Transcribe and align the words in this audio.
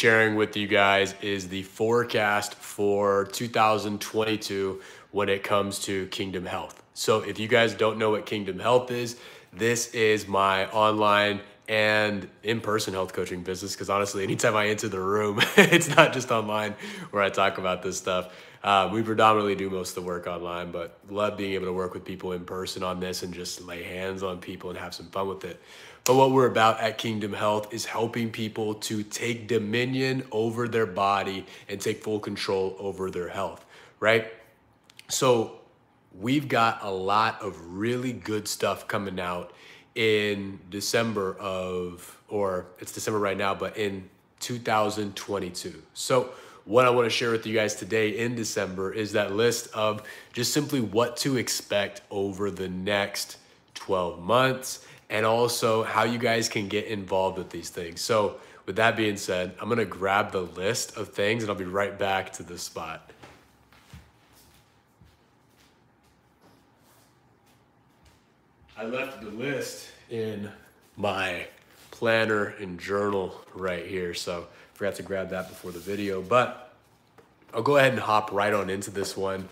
sharing 0.00 0.34
with 0.34 0.56
you 0.56 0.66
guys 0.66 1.14
is 1.20 1.48
the 1.48 1.62
forecast 1.62 2.54
for 2.54 3.26
2022 3.32 4.80
when 5.10 5.28
it 5.28 5.42
comes 5.42 5.78
to 5.78 6.06
Kingdom 6.06 6.46
Health. 6.46 6.82
So, 6.94 7.20
if 7.20 7.38
you 7.38 7.48
guys 7.48 7.74
don't 7.74 7.98
know 7.98 8.12
what 8.12 8.24
Kingdom 8.24 8.58
Health 8.58 8.90
is, 8.90 9.20
this 9.52 9.92
is 9.92 10.26
my 10.26 10.70
online 10.70 11.42
and 11.68 12.26
in-person 12.42 12.94
health 12.94 13.12
coaching 13.12 13.44
business 13.44 13.74
because 13.74 13.88
honestly 13.88 14.24
anytime 14.24 14.56
i 14.56 14.66
enter 14.66 14.88
the 14.88 14.98
room 14.98 15.38
it's 15.56 15.88
not 15.94 16.12
just 16.12 16.32
online 16.32 16.74
where 17.12 17.22
i 17.22 17.30
talk 17.30 17.58
about 17.58 17.80
this 17.80 17.96
stuff 17.96 18.34
uh, 18.64 18.90
we 18.92 19.02
predominantly 19.02 19.54
do 19.54 19.70
most 19.70 19.90
of 19.90 20.02
the 20.02 20.02
work 20.02 20.26
online 20.26 20.72
but 20.72 20.98
love 21.08 21.36
being 21.36 21.52
able 21.52 21.66
to 21.66 21.72
work 21.72 21.94
with 21.94 22.04
people 22.04 22.32
in 22.32 22.44
person 22.44 22.82
on 22.82 22.98
this 22.98 23.22
and 23.22 23.32
just 23.32 23.62
lay 23.62 23.84
hands 23.84 24.24
on 24.24 24.40
people 24.40 24.68
and 24.68 24.78
have 24.80 24.92
some 24.92 25.06
fun 25.10 25.28
with 25.28 25.44
it 25.44 25.62
but 26.04 26.14
what 26.14 26.30
we're 26.30 26.46
about 26.46 26.80
at 26.80 26.98
kingdom 26.98 27.32
health 27.32 27.72
is 27.72 27.84
helping 27.84 28.30
people 28.30 28.74
to 28.74 29.02
take 29.02 29.46
dominion 29.46 30.24
over 30.32 30.66
their 30.66 30.86
body 30.86 31.46
and 31.68 31.80
take 31.80 32.02
full 32.02 32.18
control 32.18 32.76
over 32.78 33.10
their 33.10 33.28
health 33.28 33.64
right 34.00 34.32
so 35.08 35.60
we've 36.18 36.48
got 36.48 36.82
a 36.82 36.90
lot 36.90 37.40
of 37.40 37.56
really 37.76 38.12
good 38.12 38.48
stuff 38.48 38.88
coming 38.88 39.20
out 39.20 39.52
in 39.94 40.60
December 40.70 41.36
of, 41.38 42.18
or 42.28 42.66
it's 42.78 42.92
December 42.92 43.18
right 43.18 43.36
now, 43.36 43.54
but 43.54 43.76
in 43.76 44.08
2022. 44.40 45.82
So, 45.94 46.30
what 46.64 46.84
I 46.84 46.90
want 46.90 47.06
to 47.06 47.10
share 47.10 47.30
with 47.30 47.46
you 47.46 47.54
guys 47.54 47.74
today 47.74 48.18
in 48.18 48.36
December 48.36 48.92
is 48.92 49.12
that 49.12 49.32
list 49.32 49.68
of 49.74 50.02
just 50.32 50.52
simply 50.52 50.80
what 50.80 51.16
to 51.18 51.36
expect 51.36 52.02
over 52.10 52.50
the 52.50 52.68
next 52.68 53.38
12 53.74 54.22
months 54.22 54.86
and 55.10 55.26
also 55.26 55.82
how 55.82 56.04
you 56.04 56.18
guys 56.18 56.48
can 56.48 56.68
get 56.68 56.86
involved 56.86 57.36
with 57.36 57.50
these 57.50 57.68
things. 57.68 58.00
So, 58.00 58.36
with 58.64 58.76
that 58.76 58.96
being 58.96 59.16
said, 59.16 59.54
I'm 59.60 59.68
to 59.78 59.84
grab 59.84 60.30
the 60.30 60.42
list 60.42 60.96
of 60.96 61.08
things 61.08 61.42
and 61.42 61.50
I'll 61.50 61.58
be 61.58 61.64
right 61.64 61.98
back 61.98 62.32
to 62.34 62.44
the 62.44 62.56
spot. 62.56 63.10
I 68.76 68.84
left 68.84 69.20
the 69.20 69.30
list 69.30 69.88
in 70.08 70.50
my 70.96 71.46
planner 71.90 72.54
and 72.60 72.78
journal 72.78 73.34
right 73.54 73.84
here. 73.84 74.14
So 74.14 74.46
forgot 74.74 74.94
to 74.94 75.02
grab 75.02 75.30
that 75.30 75.48
before 75.48 75.72
the 75.72 75.80
video, 75.80 76.22
but 76.22 76.72
I'll 77.52 77.62
go 77.62 77.76
ahead 77.76 77.92
and 77.92 78.00
hop 78.00 78.32
right 78.32 78.54
on 78.54 78.70
into 78.70 78.90
this 78.90 79.16
one. 79.16 79.48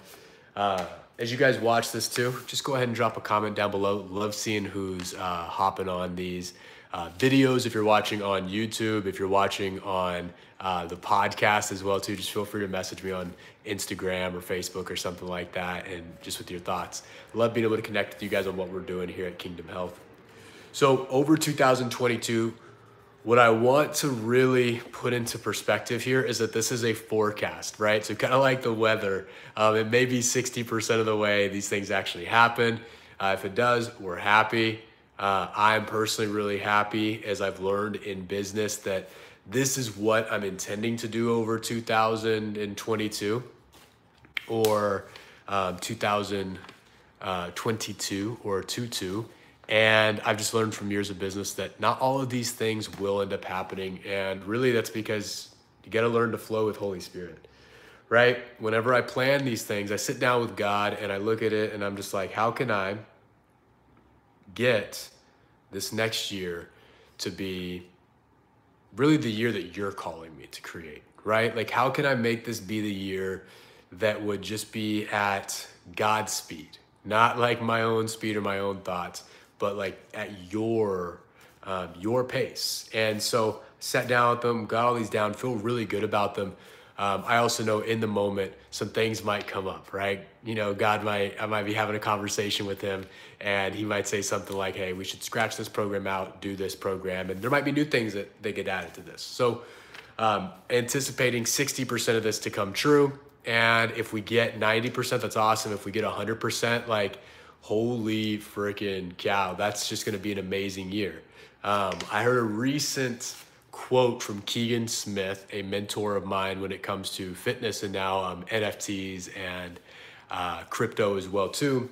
Uh, 0.54 0.86
as 1.18 1.32
you 1.32 1.36
guys 1.36 1.58
watch 1.58 1.90
this 1.90 2.08
too, 2.08 2.34
just 2.46 2.62
go 2.62 2.76
ahead 2.76 2.86
and 2.86 2.96
drop 2.96 3.16
a 3.16 3.20
comment 3.20 3.56
down 3.56 3.70
below. 3.70 4.06
Love 4.08 4.34
seeing 4.34 4.64
who's 4.64 5.14
uh, 5.14 5.18
hopping 5.18 5.88
on 5.88 6.14
these 6.14 6.54
uh, 6.92 7.10
videos. 7.18 7.66
If 7.66 7.74
you're 7.74 7.84
watching 7.84 8.22
on 8.22 8.48
YouTube, 8.48 9.06
if 9.06 9.18
you're 9.18 9.28
watching 9.28 9.80
on 9.80 10.32
uh, 10.60 10.86
the 10.86 10.96
podcast 10.96 11.72
as 11.72 11.82
well 11.82 12.00
too, 12.00 12.14
just 12.14 12.30
feel 12.30 12.44
free 12.44 12.60
to 12.60 12.68
message 12.68 13.02
me 13.02 13.10
on 13.10 13.34
Instagram 13.66 14.34
or 14.34 14.40
Facebook 14.40 14.90
or 14.90 14.96
something 14.96 15.26
like 15.26 15.52
that, 15.52 15.86
and 15.88 16.04
just 16.22 16.38
with 16.38 16.50
your 16.50 16.60
thoughts. 16.60 17.02
Love 17.34 17.52
being 17.52 17.64
able 17.66 17.76
to 17.76 17.82
connect 17.82 18.14
with 18.14 18.22
you 18.22 18.28
guys 18.28 18.46
on 18.46 18.56
what 18.56 18.70
we're 18.70 18.80
doing 18.80 19.08
here 19.08 19.26
at 19.26 19.38
Kingdom 19.38 19.66
Health. 19.68 19.98
So 20.70 21.08
over 21.08 21.36
2022, 21.36 22.54
what 23.24 23.38
I 23.38 23.50
want 23.50 23.94
to 23.94 24.08
really 24.08 24.78
put 24.78 25.12
into 25.12 25.38
perspective 25.38 26.02
here 26.02 26.22
is 26.22 26.38
that 26.38 26.52
this 26.52 26.72
is 26.72 26.84
a 26.84 26.94
forecast, 26.94 27.80
right? 27.80 28.04
So 28.04 28.14
kind 28.14 28.32
of 28.32 28.40
like 28.40 28.62
the 28.62 28.72
weather, 28.72 29.28
um, 29.56 29.76
it 29.76 29.90
may 29.90 30.06
be 30.06 30.20
60% 30.20 31.00
of 31.00 31.06
the 31.06 31.16
way 31.16 31.48
these 31.48 31.68
things 31.68 31.90
actually 31.90 32.26
happen. 32.26 32.80
Uh, 33.20 33.34
if 33.36 33.44
it 33.44 33.54
does, 33.54 33.90
we're 33.98 34.16
happy. 34.16 34.80
Uh, 35.18 35.48
I'm 35.54 35.84
personally 35.84 36.30
really 36.30 36.58
happy 36.58 37.24
as 37.24 37.40
I've 37.40 37.58
learned 37.58 37.96
in 37.96 38.24
business 38.24 38.76
that 38.78 39.08
this 39.50 39.76
is 39.76 39.96
what 39.96 40.30
I'm 40.30 40.44
intending 40.44 40.96
to 40.98 41.08
do 41.08 41.32
over 41.32 41.58
2022 41.58 43.42
or 44.46 45.04
um, 45.48 45.76
2022 45.78 48.38
or 48.44 48.62
22. 48.62 49.28
And 49.68 50.20
I've 50.24 50.38
just 50.38 50.54
learned 50.54 50.74
from 50.74 50.90
years 50.90 51.10
of 51.10 51.18
business 51.18 51.52
that 51.54 51.78
not 51.78 52.00
all 52.00 52.20
of 52.20 52.30
these 52.30 52.52
things 52.52 52.98
will 52.98 53.20
end 53.20 53.32
up 53.32 53.44
happening. 53.44 54.00
And 54.06 54.42
really, 54.44 54.72
that's 54.72 54.90
because 54.90 55.54
you 55.84 55.90
got 55.90 56.02
to 56.02 56.08
learn 56.08 56.32
to 56.32 56.38
flow 56.38 56.66
with 56.66 56.76
Holy 56.76 57.00
Spirit, 57.00 57.46
right? 58.08 58.38
Whenever 58.58 58.94
I 58.94 59.02
plan 59.02 59.44
these 59.44 59.62
things, 59.62 59.92
I 59.92 59.96
sit 59.96 60.18
down 60.18 60.40
with 60.40 60.56
God 60.56 60.94
and 60.94 61.12
I 61.12 61.18
look 61.18 61.42
at 61.42 61.52
it 61.52 61.74
and 61.74 61.84
I'm 61.84 61.96
just 61.96 62.14
like, 62.14 62.32
how 62.32 62.50
can 62.50 62.70
I 62.70 62.96
get 64.54 65.08
this 65.70 65.92
next 65.92 66.32
year 66.32 66.70
to 67.18 67.30
be 67.30 67.86
really 68.96 69.18
the 69.18 69.30
year 69.30 69.52
that 69.52 69.76
you're 69.76 69.92
calling 69.92 70.36
me 70.36 70.46
to 70.46 70.62
create, 70.62 71.02
right? 71.24 71.54
Like, 71.54 71.70
how 71.70 71.90
can 71.90 72.06
I 72.06 72.14
make 72.14 72.44
this 72.44 72.58
be 72.58 72.80
the 72.80 72.92
year 72.92 73.44
that 73.92 74.22
would 74.22 74.40
just 74.40 74.72
be 74.72 75.06
at 75.08 75.66
God's 75.94 76.32
speed, 76.32 76.78
not 77.04 77.38
like 77.38 77.60
my 77.60 77.82
own 77.82 78.08
speed 78.08 78.36
or 78.36 78.40
my 78.40 78.58
own 78.60 78.80
thoughts? 78.80 79.24
But 79.58 79.76
like 79.76 79.98
at 80.14 80.52
your 80.52 81.20
um, 81.64 81.90
your 81.98 82.24
pace. 82.24 82.88
And 82.94 83.22
so 83.22 83.60
sat 83.80 84.08
down 84.08 84.30
with 84.30 84.40
them, 84.40 84.66
got 84.66 84.86
all 84.86 84.94
these 84.94 85.10
down, 85.10 85.34
feel 85.34 85.54
really 85.54 85.84
good 85.84 86.04
about 86.04 86.34
them. 86.34 86.56
Um, 86.98 87.22
I 87.26 87.36
also 87.36 87.62
know 87.62 87.80
in 87.80 88.00
the 88.00 88.08
moment 88.08 88.52
some 88.72 88.88
things 88.88 89.22
might 89.22 89.46
come 89.46 89.68
up, 89.68 89.92
right? 89.92 90.26
You 90.44 90.56
know, 90.56 90.74
God 90.74 91.04
might 91.04 91.40
I 91.40 91.46
might 91.46 91.62
be 91.62 91.72
having 91.72 91.94
a 91.94 92.00
conversation 92.00 92.66
with 92.66 92.80
him, 92.80 93.06
and 93.40 93.72
he 93.72 93.84
might 93.84 94.08
say 94.08 94.20
something 94.20 94.56
like, 94.56 94.74
"Hey, 94.74 94.92
we 94.92 95.04
should 95.04 95.22
scratch 95.22 95.56
this 95.56 95.68
program 95.68 96.08
out, 96.08 96.40
do 96.40 96.56
this 96.56 96.74
program," 96.74 97.30
and 97.30 97.40
there 97.40 97.50
might 97.50 97.64
be 97.64 97.70
new 97.70 97.84
things 97.84 98.14
that 98.14 98.42
they 98.42 98.52
get 98.52 98.66
added 98.66 98.94
to 98.94 99.00
this. 99.00 99.22
So, 99.22 99.62
um, 100.18 100.50
anticipating 100.70 101.44
60% 101.44 102.16
of 102.16 102.24
this 102.24 102.40
to 102.40 102.50
come 102.50 102.72
true, 102.72 103.16
and 103.46 103.92
if 103.92 104.12
we 104.12 104.20
get 104.20 104.58
90%, 104.58 105.22
that's 105.22 105.36
awesome. 105.36 105.72
If 105.72 105.84
we 105.84 105.92
get 105.92 106.04
100%, 106.04 106.88
like 106.88 107.18
holy 107.60 108.38
freaking 108.38 109.16
cow, 109.16 109.54
that's 109.54 109.88
just 109.88 110.06
going 110.06 110.16
to 110.16 110.22
be 110.22 110.32
an 110.32 110.38
amazing 110.38 110.90
year. 110.90 111.22
Um, 111.64 111.98
I 112.10 112.22
heard 112.22 112.38
a 112.38 112.42
recent 112.42 113.34
quote 113.72 114.22
from 114.22 114.40
Keegan 114.42 114.88
Smith, 114.88 115.46
a 115.52 115.62
mentor 115.62 116.16
of 116.16 116.24
mine 116.24 116.60
when 116.60 116.72
it 116.72 116.82
comes 116.82 117.10
to 117.16 117.34
fitness 117.34 117.82
and 117.82 117.92
now 117.92 118.24
um, 118.24 118.44
NFTs 118.50 119.36
and 119.36 119.78
uh, 120.30 120.64
crypto 120.64 121.16
as 121.16 121.28
well 121.28 121.48
too. 121.48 121.88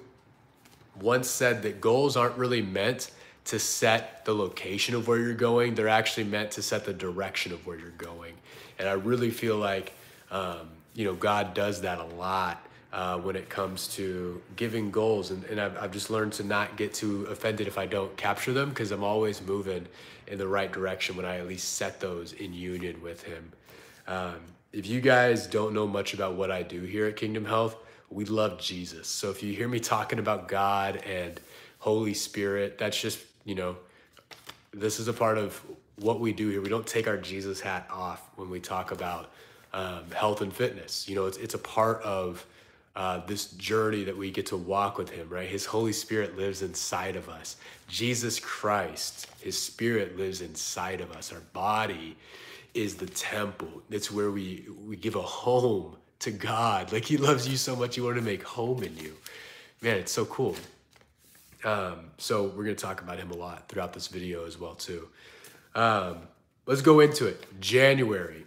Once 1.00 1.28
said 1.28 1.62
that 1.62 1.80
goals 1.80 2.16
aren't 2.16 2.36
really 2.36 2.62
meant 2.62 3.10
to 3.44 3.58
set 3.58 4.24
the 4.24 4.34
location 4.34 4.94
of 4.94 5.06
where 5.06 5.18
you're 5.18 5.34
going; 5.34 5.74
they're 5.74 5.88
actually 5.88 6.24
meant 6.24 6.50
to 6.52 6.62
set 6.62 6.84
the 6.84 6.92
direction 6.92 7.52
of 7.52 7.64
where 7.66 7.78
you're 7.78 7.90
going. 7.90 8.34
And 8.78 8.88
I 8.88 8.92
really 8.92 9.30
feel 9.30 9.56
like 9.56 9.92
um, 10.30 10.68
you 10.94 11.04
know 11.04 11.14
God 11.14 11.54
does 11.54 11.82
that 11.82 11.98
a 11.98 12.04
lot 12.04 12.65
uh, 12.96 13.18
when 13.18 13.36
it 13.36 13.50
comes 13.50 13.88
to 13.88 14.40
giving 14.56 14.90
goals. 14.90 15.30
And, 15.30 15.44
and 15.44 15.60
I've, 15.60 15.76
I've 15.76 15.92
just 15.92 16.08
learned 16.08 16.32
to 16.34 16.44
not 16.44 16.78
get 16.78 16.94
too 16.94 17.26
offended 17.26 17.66
if 17.68 17.76
I 17.76 17.84
don't 17.84 18.16
capture 18.16 18.54
them 18.54 18.70
because 18.70 18.90
I'm 18.90 19.04
always 19.04 19.42
moving 19.42 19.86
in 20.26 20.38
the 20.38 20.48
right 20.48 20.72
direction 20.72 21.14
when 21.14 21.26
I 21.26 21.36
at 21.36 21.46
least 21.46 21.74
set 21.74 22.00
those 22.00 22.32
in 22.32 22.54
union 22.54 23.02
with 23.02 23.22
Him. 23.22 23.52
Um, 24.08 24.36
if 24.72 24.86
you 24.86 25.02
guys 25.02 25.46
don't 25.46 25.74
know 25.74 25.86
much 25.86 26.14
about 26.14 26.36
what 26.36 26.50
I 26.50 26.62
do 26.62 26.80
here 26.80 27.06
at 27.06 27.16
Kingdom 27.16 27.44
Health, 27.44 27.76
we 28.08 28.24
love 28.24 28.58
Jesus. 28.58 29.08
So 29.08 29.28
if 29.28 29.42
you 29.42 29.52
hear 29.52 29.68
me 29.68 29.78
talking 29.78 30.18
about 30.18 30.48
God 30.48 30.96
and 30.98 31.38
Holy 31.80 32.14
Spirit, 32.14 32.78
that's 32.78 32.98
just, 32.98 33.18
you 33.44 33.54
know, 33.54 33.76
this 34.72 34.98
is 34.98 35.08
a 35.08 35.12
part 35.12 35.36
of 35.36 35.62
what 35.96 36.18
we 36.18 36.32
do 36.32 36.48
here. 36.48 36.62
We 36.62 36.70
don't 36.70 36.86
take 36.86 37.06
our 37.06 37.18
Jesus 37.18 37.60
hat 37.60 37.86
off 37.90 38.22
when 38.36 38.48
we 38.48 38.58
talk 38.58 38.90
about 38.90 39.32
um, 39.74 40.10
health 40.12 40.40
and 40.40 40.50
fitness. 40.50 41.06
You 41.06 41.14
know, 41.14 41.26
it's, 41.26 41.36
it's 41.36 41.54
a 41.54 41.58
part 41.58 42.00
of 42.02 42.46
uh, 42.96 43.18
this 43.26 43.48
journey 43.52 44.04
that 44.04 44.16
we 44.16 44.30
get 44.30 44.46
to 44.46 44.56
walk 44.56 44.96
with 44.96 45.10
Him, 45.10 45.28
right? 45.28 45.46
His 45.46 45.66
Holy 45.66 45.92
Spirit 45.92 46.36
lives 46.36 46.62
inside 46.62 47.14
of 47.14 47.28
us. 47.28 47.56
Jesus 47.88 48.40
Christ, 48.40 49.26
His 49.40 49.60
Spirit 49.60 50.16
lives 50.16 50.40
inside 50.40 51.02
of 51.02 51.12
us. 51.12 51.30
Our 51.30 51.40
body 51.52 52.16
is 52.72 52.94
the 52.96 53.06
temple. 53.06 53.82
It's 53.90 54.10
where 54.10 54.30
we 54.30 54.64
we 54.86 54.96
give 54.96 55.14
a 55.14 55.22
home 55.22 55.96
to 56.20 56.30
God. 56.30 56.90
Like 56.90 57.04
He 57.04 57.18
loves 57.18 57.46
you 57.46 57.58
so 57.58 57.76
much, 57.76 57.96
He 57.96 58.00
wanted 58.00 58.16
to 58.16 58.22
make 58.22 58.42
home 58.42 58.82
in 58.82 58.96
you. 58.96 59.14
Man, 59.82 59.98
it's 59.98 60.12
so 60.12 60.24
cool. 60.24 60.56
Um, 61.64 62.10
so 62.16 62.44
we're 62.44 62.64
gonna 62.64 62.76
talk 62.76 63.02
about 63.02 63.18
Him 63.18 63.30
a 63.30 63.36
lot 63.36 63.68
throughout 63.68 63.92
this 63.92 64.08
video 64.08 64.46
as 64.46 64.58
well 64.58 64.74
too. 64.74 65.06
Um, 65.74 66.20
let's 66.64 66.80
go 66.80 67.00
into 67.00 67.26
it. 67.26 67.44
January 67.60 68.46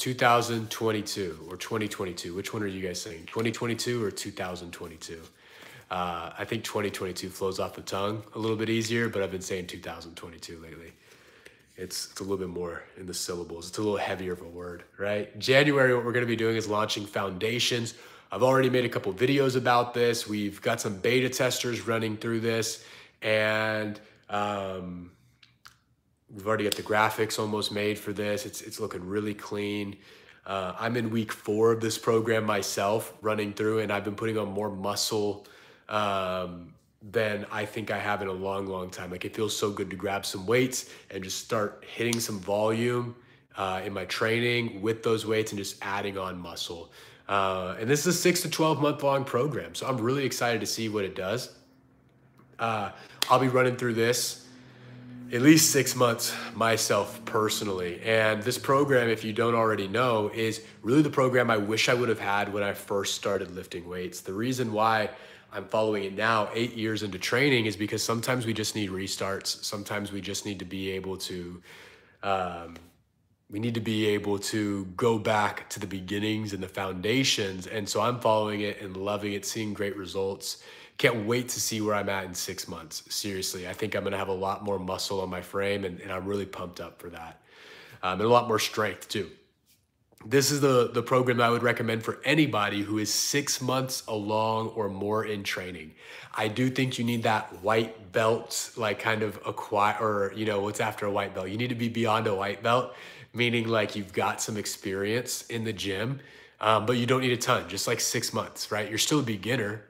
2022 0.00 1.46
or 1.50 1.58
2022? 1.58 2.34
Which 2.34 2.54
one 2.54 2.62
are 2.62 2.66
you 2.66 2.80
guys 2.80 3.02
saying? 3.02 3.26
2022 3.26 4.02
or 4.02 4.10
2022? 4.10 5.20
Uh, 5.90 6.30
I 6.38 6.44
think 6.46 6.64
2022 6.64 7.28
flows 7.28 7.60
off 7.60 7.74
the 7.74 7.82
tongue 7.82 8.22
a 8.34 8.38
little 8.38 8.56
bit 8.56 8.70
easier, 8.70 9.10
but 9.10 9.22
I've 9.22 9.30
been 9.30 9.42
saying 9.42 9.66
2022 9.66 10.58
lately. 10.58 10.92
It's, 11.76 12.10
it's 12.10 12.20
a 12.20 12.22
little 12.22 12.38
bit 12.38 12.48
more 12.48 12.82
in 12.96 13.04
the 13.04 13.12
syllables. 13.12 13.68
It's 13.68 13.76
a 13.76 13.82
little 13.82 13.98
heavier 13.98 14.32
of 14.32 14.40
a 14.40 14.48
word, 14.48 14.84
right? 14.96 15.38
January, 15.38 15.94
what 15.94 16.02
we're 16.02 16.12
going 16.12 16.24
to 16.24 16.30
be 16.30 16.36
doing 16.36 16.56
is 16.56 16.66
launching 16.66 17.04
foundations. 17.04 17.92
I've 18.32 18.42
already 18.42 18.70
made 18.70 18.86
a 18.86 18.88
couple 18.88 19.12
videos 19.12 19.54
about 19.54 19.92
this. 19.92 20.26
We've 20.26 20.62
got 20.62 20.80
some 20.80 20.96
beta 20.96 21.28
testers 21.28 21.86
running 21.86 22.16
through 22.16 22.40
this, 22.40 22.82
and 23.20 24.00
um, 24.30 25.10
we've 26.34 26.46
already 26.46 26.64
got 26.64 26.74
the 26.74 26.82
graphics 26.82 27.38
almost 27.38 27.72
made 27.72 27.98
for 27.98 28.12
this. 28.12 28.46
It's 28.46 28.60
it's 28.62 28.80
looking 28.80 29.06
really 29.06 29.34
clean. 29.34 29.96
Uh, 30.46 30.74
I'm 30.78 30.96
in 30.96 31.10
week 31.10 31.32
four 31.32 31.72
of 31.72 31.80
this 31.80 31.98
program 31.98 32.44
myself, 32.44 33.12
running 33.20 33.52
through, 33.52 33.80
and 33.80 33.92
I've 33.92 34.04
been 34.04 34.14
putting 34.14 34.38
on 34.38 34.48
more 34.48 34.70
muscle 34.70 35.46
um, 35.88 36.72
than 37.12 37.46
I 37.52 37.64
think 37.66 37.90
I 37.90 37.98
have 37.98 38.22
in 38.22 38.28
a 38.28 38.32
long, 38.32 38.66
long 38.66 38.90
time. 38.90 39.10
Like 39.10 39.24
it 39.24 39.34
feels 39.34 39.56
so 39.56 39.70
good 39.70 39.90
to 39.90 39.96
grab 39.96 40.24
some 40.24 40.46
weights 40.46 40.90
and 41.10 41.22
just 41.22 41.44
start 41.44 41.84
hitting 41.86 42.18
some 42.20 42.40
volume 42.40 43.14
uh, 43.56 43.82
in 43.84 43.92
my 43.92 44.06
training 44.06 44.80
with 44.80 45.02
those 45.02 45.26
weights 45.26 45.52
and 45.52 45.58
just 45.58 45.76
adding 45.82 46.16
on 46.16 46.38
muscle. 46.38 46.90
Uh, 47.28 47.76
and 47.78 47.88
this 47.88 48.00
is 48.00 48.06
a 48.08 48.18
six 48.18 48.40
to 48.42 48.50
12 48.50 48.80
month 48.80 49.02
long 49.02 49.24
program. 49.24 49.74
So 49.74 49.86
I'm 49.86 49.98
really 49.98 50.24
excited 50.24 50.60
to 50.60 50.66
see 50.66 50.88
what 50.88 51.04
it 51.04 51.14
does. 51.14 51.54
Uh, 52.58 52.90
I'll 53.30 53.38
be 53.38 53.48
running 53.48 53.76
through 53.76 53.94
this 53.94 54.39
at 55.32 55.42
least 55.42 55.70
six 55.70 55.94
months 55.94 56.34
myself 56.54 57.24
personally. 57.24 58.00
And 58.02 58.42
this 58.42 58.58
program, 58.58 59.08
if 59.08 59.22
you 59.22 59.32
don't 59.32 59.54
already 59.54 59.86
know, 59.86 60.28
is 60.34 60.64
really 60.82 61.02
the 61.02 61.10
program 61.10 61.50
I 61.50 61.56
wish 61.56 61.88
I 61.88 61.94
would 61.94 62.08
have 62.08 62.18
had 62.18 62.52
when 62.52 62.64
I 62.64 62.72
first 62.72 63.14
started 63.14 63.54
lifting 63.54 63.88
weights. 63.88 64.22
The 64.22 64.32
reason 64.32 64.72
why 64.72 65.10
I'm 65.52 65.66
following 65.66 66.02
it 66.02 66.16
now, 66.16 66.48
eight 66.52 66.74
years 66.74 67.04
into 67.04 67.18
training, 67.18 67.66
is 67.66 67.76
because 67.76 68.02
sometimes 68.02 68.44
we 68.44 68.52
just 68.52 68.74
need 68.74 68.90
restarts. 68.90 69.62
Sometimes 69.64 70.10
we 70.10 70.20
just 70.20 70.46
need 70.46 70.58
to 70.58 70.64
be 70.64 70.90
able 70.90 71.16
to, 71.18 71.62
um, 72.24 72.76
we 73.48 73.60
need 73.60 73.74
to 73.74 73.80
be 73.80 74.06
able 74.06 74.38
to 74.38 74.84
go 74.96 75.16
back 75.16 75.68
to 75.70 75.80
the 75.80 75.86
beginnings 75.86 76.52
and 76.52 76.62
the 76.62 76.68
foundations. 76.68 77.68
And 77.68 77.88
so 77.88 78.00
I'm 78.00 78.18
following 78.18 78.62
it 78.62 78.80
and 78.80 78.96
loving 78.96 79.32
it, 79.32 79.44
seeing 79.46 79.74
great 79.74 79.96
results. 79.96 80.62
Can't 81.00 81.24
wait 81.26 81.48
to 81.48 81.60
see 81.60 81.80
where 81.80 81.94
I'm 81.94 82.10
at 82.10 82.24
in 82.24 82.34
six 82.34 82.68
months. 82.68 83.02
Seriously, 83.08 83.66
I 83.66 83.72
think 83.72 83.96
I'm 83.96 84.04
gonna 84.04 84.18
have 84.18 84.28
a 84.28 84.32
lot 84.32 84.62
more 84.62 84.78
muscle 84.78 85.20
on 85.22 85.30
my 85.30 85.40
frame, 85.40 85.84
and, 85.84 85.98
and 86.00 86.12
I'm 86.12 86.26
really 86.26 86.44
pumped 86.44 86.78
up 86.78 87.00
for 87.00 87.08
that. 87.08 87.40
Um, 88.02 88.20
and 88.20 88.22
a 88.22 88.28
lot 88.28 88.48
more 88.48 88.58
strength 88.58 89.08
too 89.08 89.30
this 90.26 90.50
is 90.50 90.60
the 90.60 90.90
the 90.92 91.02
program 91.02 91.40
I 91.40 91.48
would 91.48 91.62
recommend 91.62 92.02
for 92.02 92.20
anybody 92.24 92.82
who 92.82 92.98
is 92.98 93.12
six 93.12 93.60
months 93.60 94.02
along 94.06 94.68
or 94.68 94.88
more 94.88 95.24
in 95.24 95.42
training. 95.42 95.92
I 96.34 96.48
do 96.48 96.68
think 96.68 96.98
you 96.98 97.04
need 97.04 97.22
that 97.22 97.62
white 97.62 98.12
belt, 98.12 98.70
like 98.76 98.98
kind 98.98 99.22
of 99.22 99.38
acquire, 99.46 99.96
or 100.00 100.32
you 100.34 100.44
know, 100.44 100.60
what's 100.60 100.80
after 100.80 101.06
a 101.06 101.10
white 101.10 101.34
belt? 101.34 101.48
You 101.48 101.56
need 101.56 101.70
to 101.70 101.74
be 101.74 101.88
beyond 101.88 102.26
a 102.26 102.34
white 102.34 102.62
belt, 102.62 102.94
meaning 103.32 103.66
like 103.66 103.96
you've 103.96 104.12
got 104.12 104.42
some 104.42 104.58
experience 104.58 105.42
in 105.46 105.64
the 105.64 105.72
gym, 105.72 106.20
um, 106.60 106.84
but 106.84 106.98
you 106.98 107.06
don't 107.06 107.22
need 107.22 107.32
a 107.32 107.38
ton, 107.38 107.66
just 107.68 107.86
like 107.86 108.00
six 108.00 108.34
months, 108.34 108.70
right? 108.70 108.88
You're 108.88 108.98
still 108.98 109.20
a 109.20 109.22
beginner, 109.22 109.84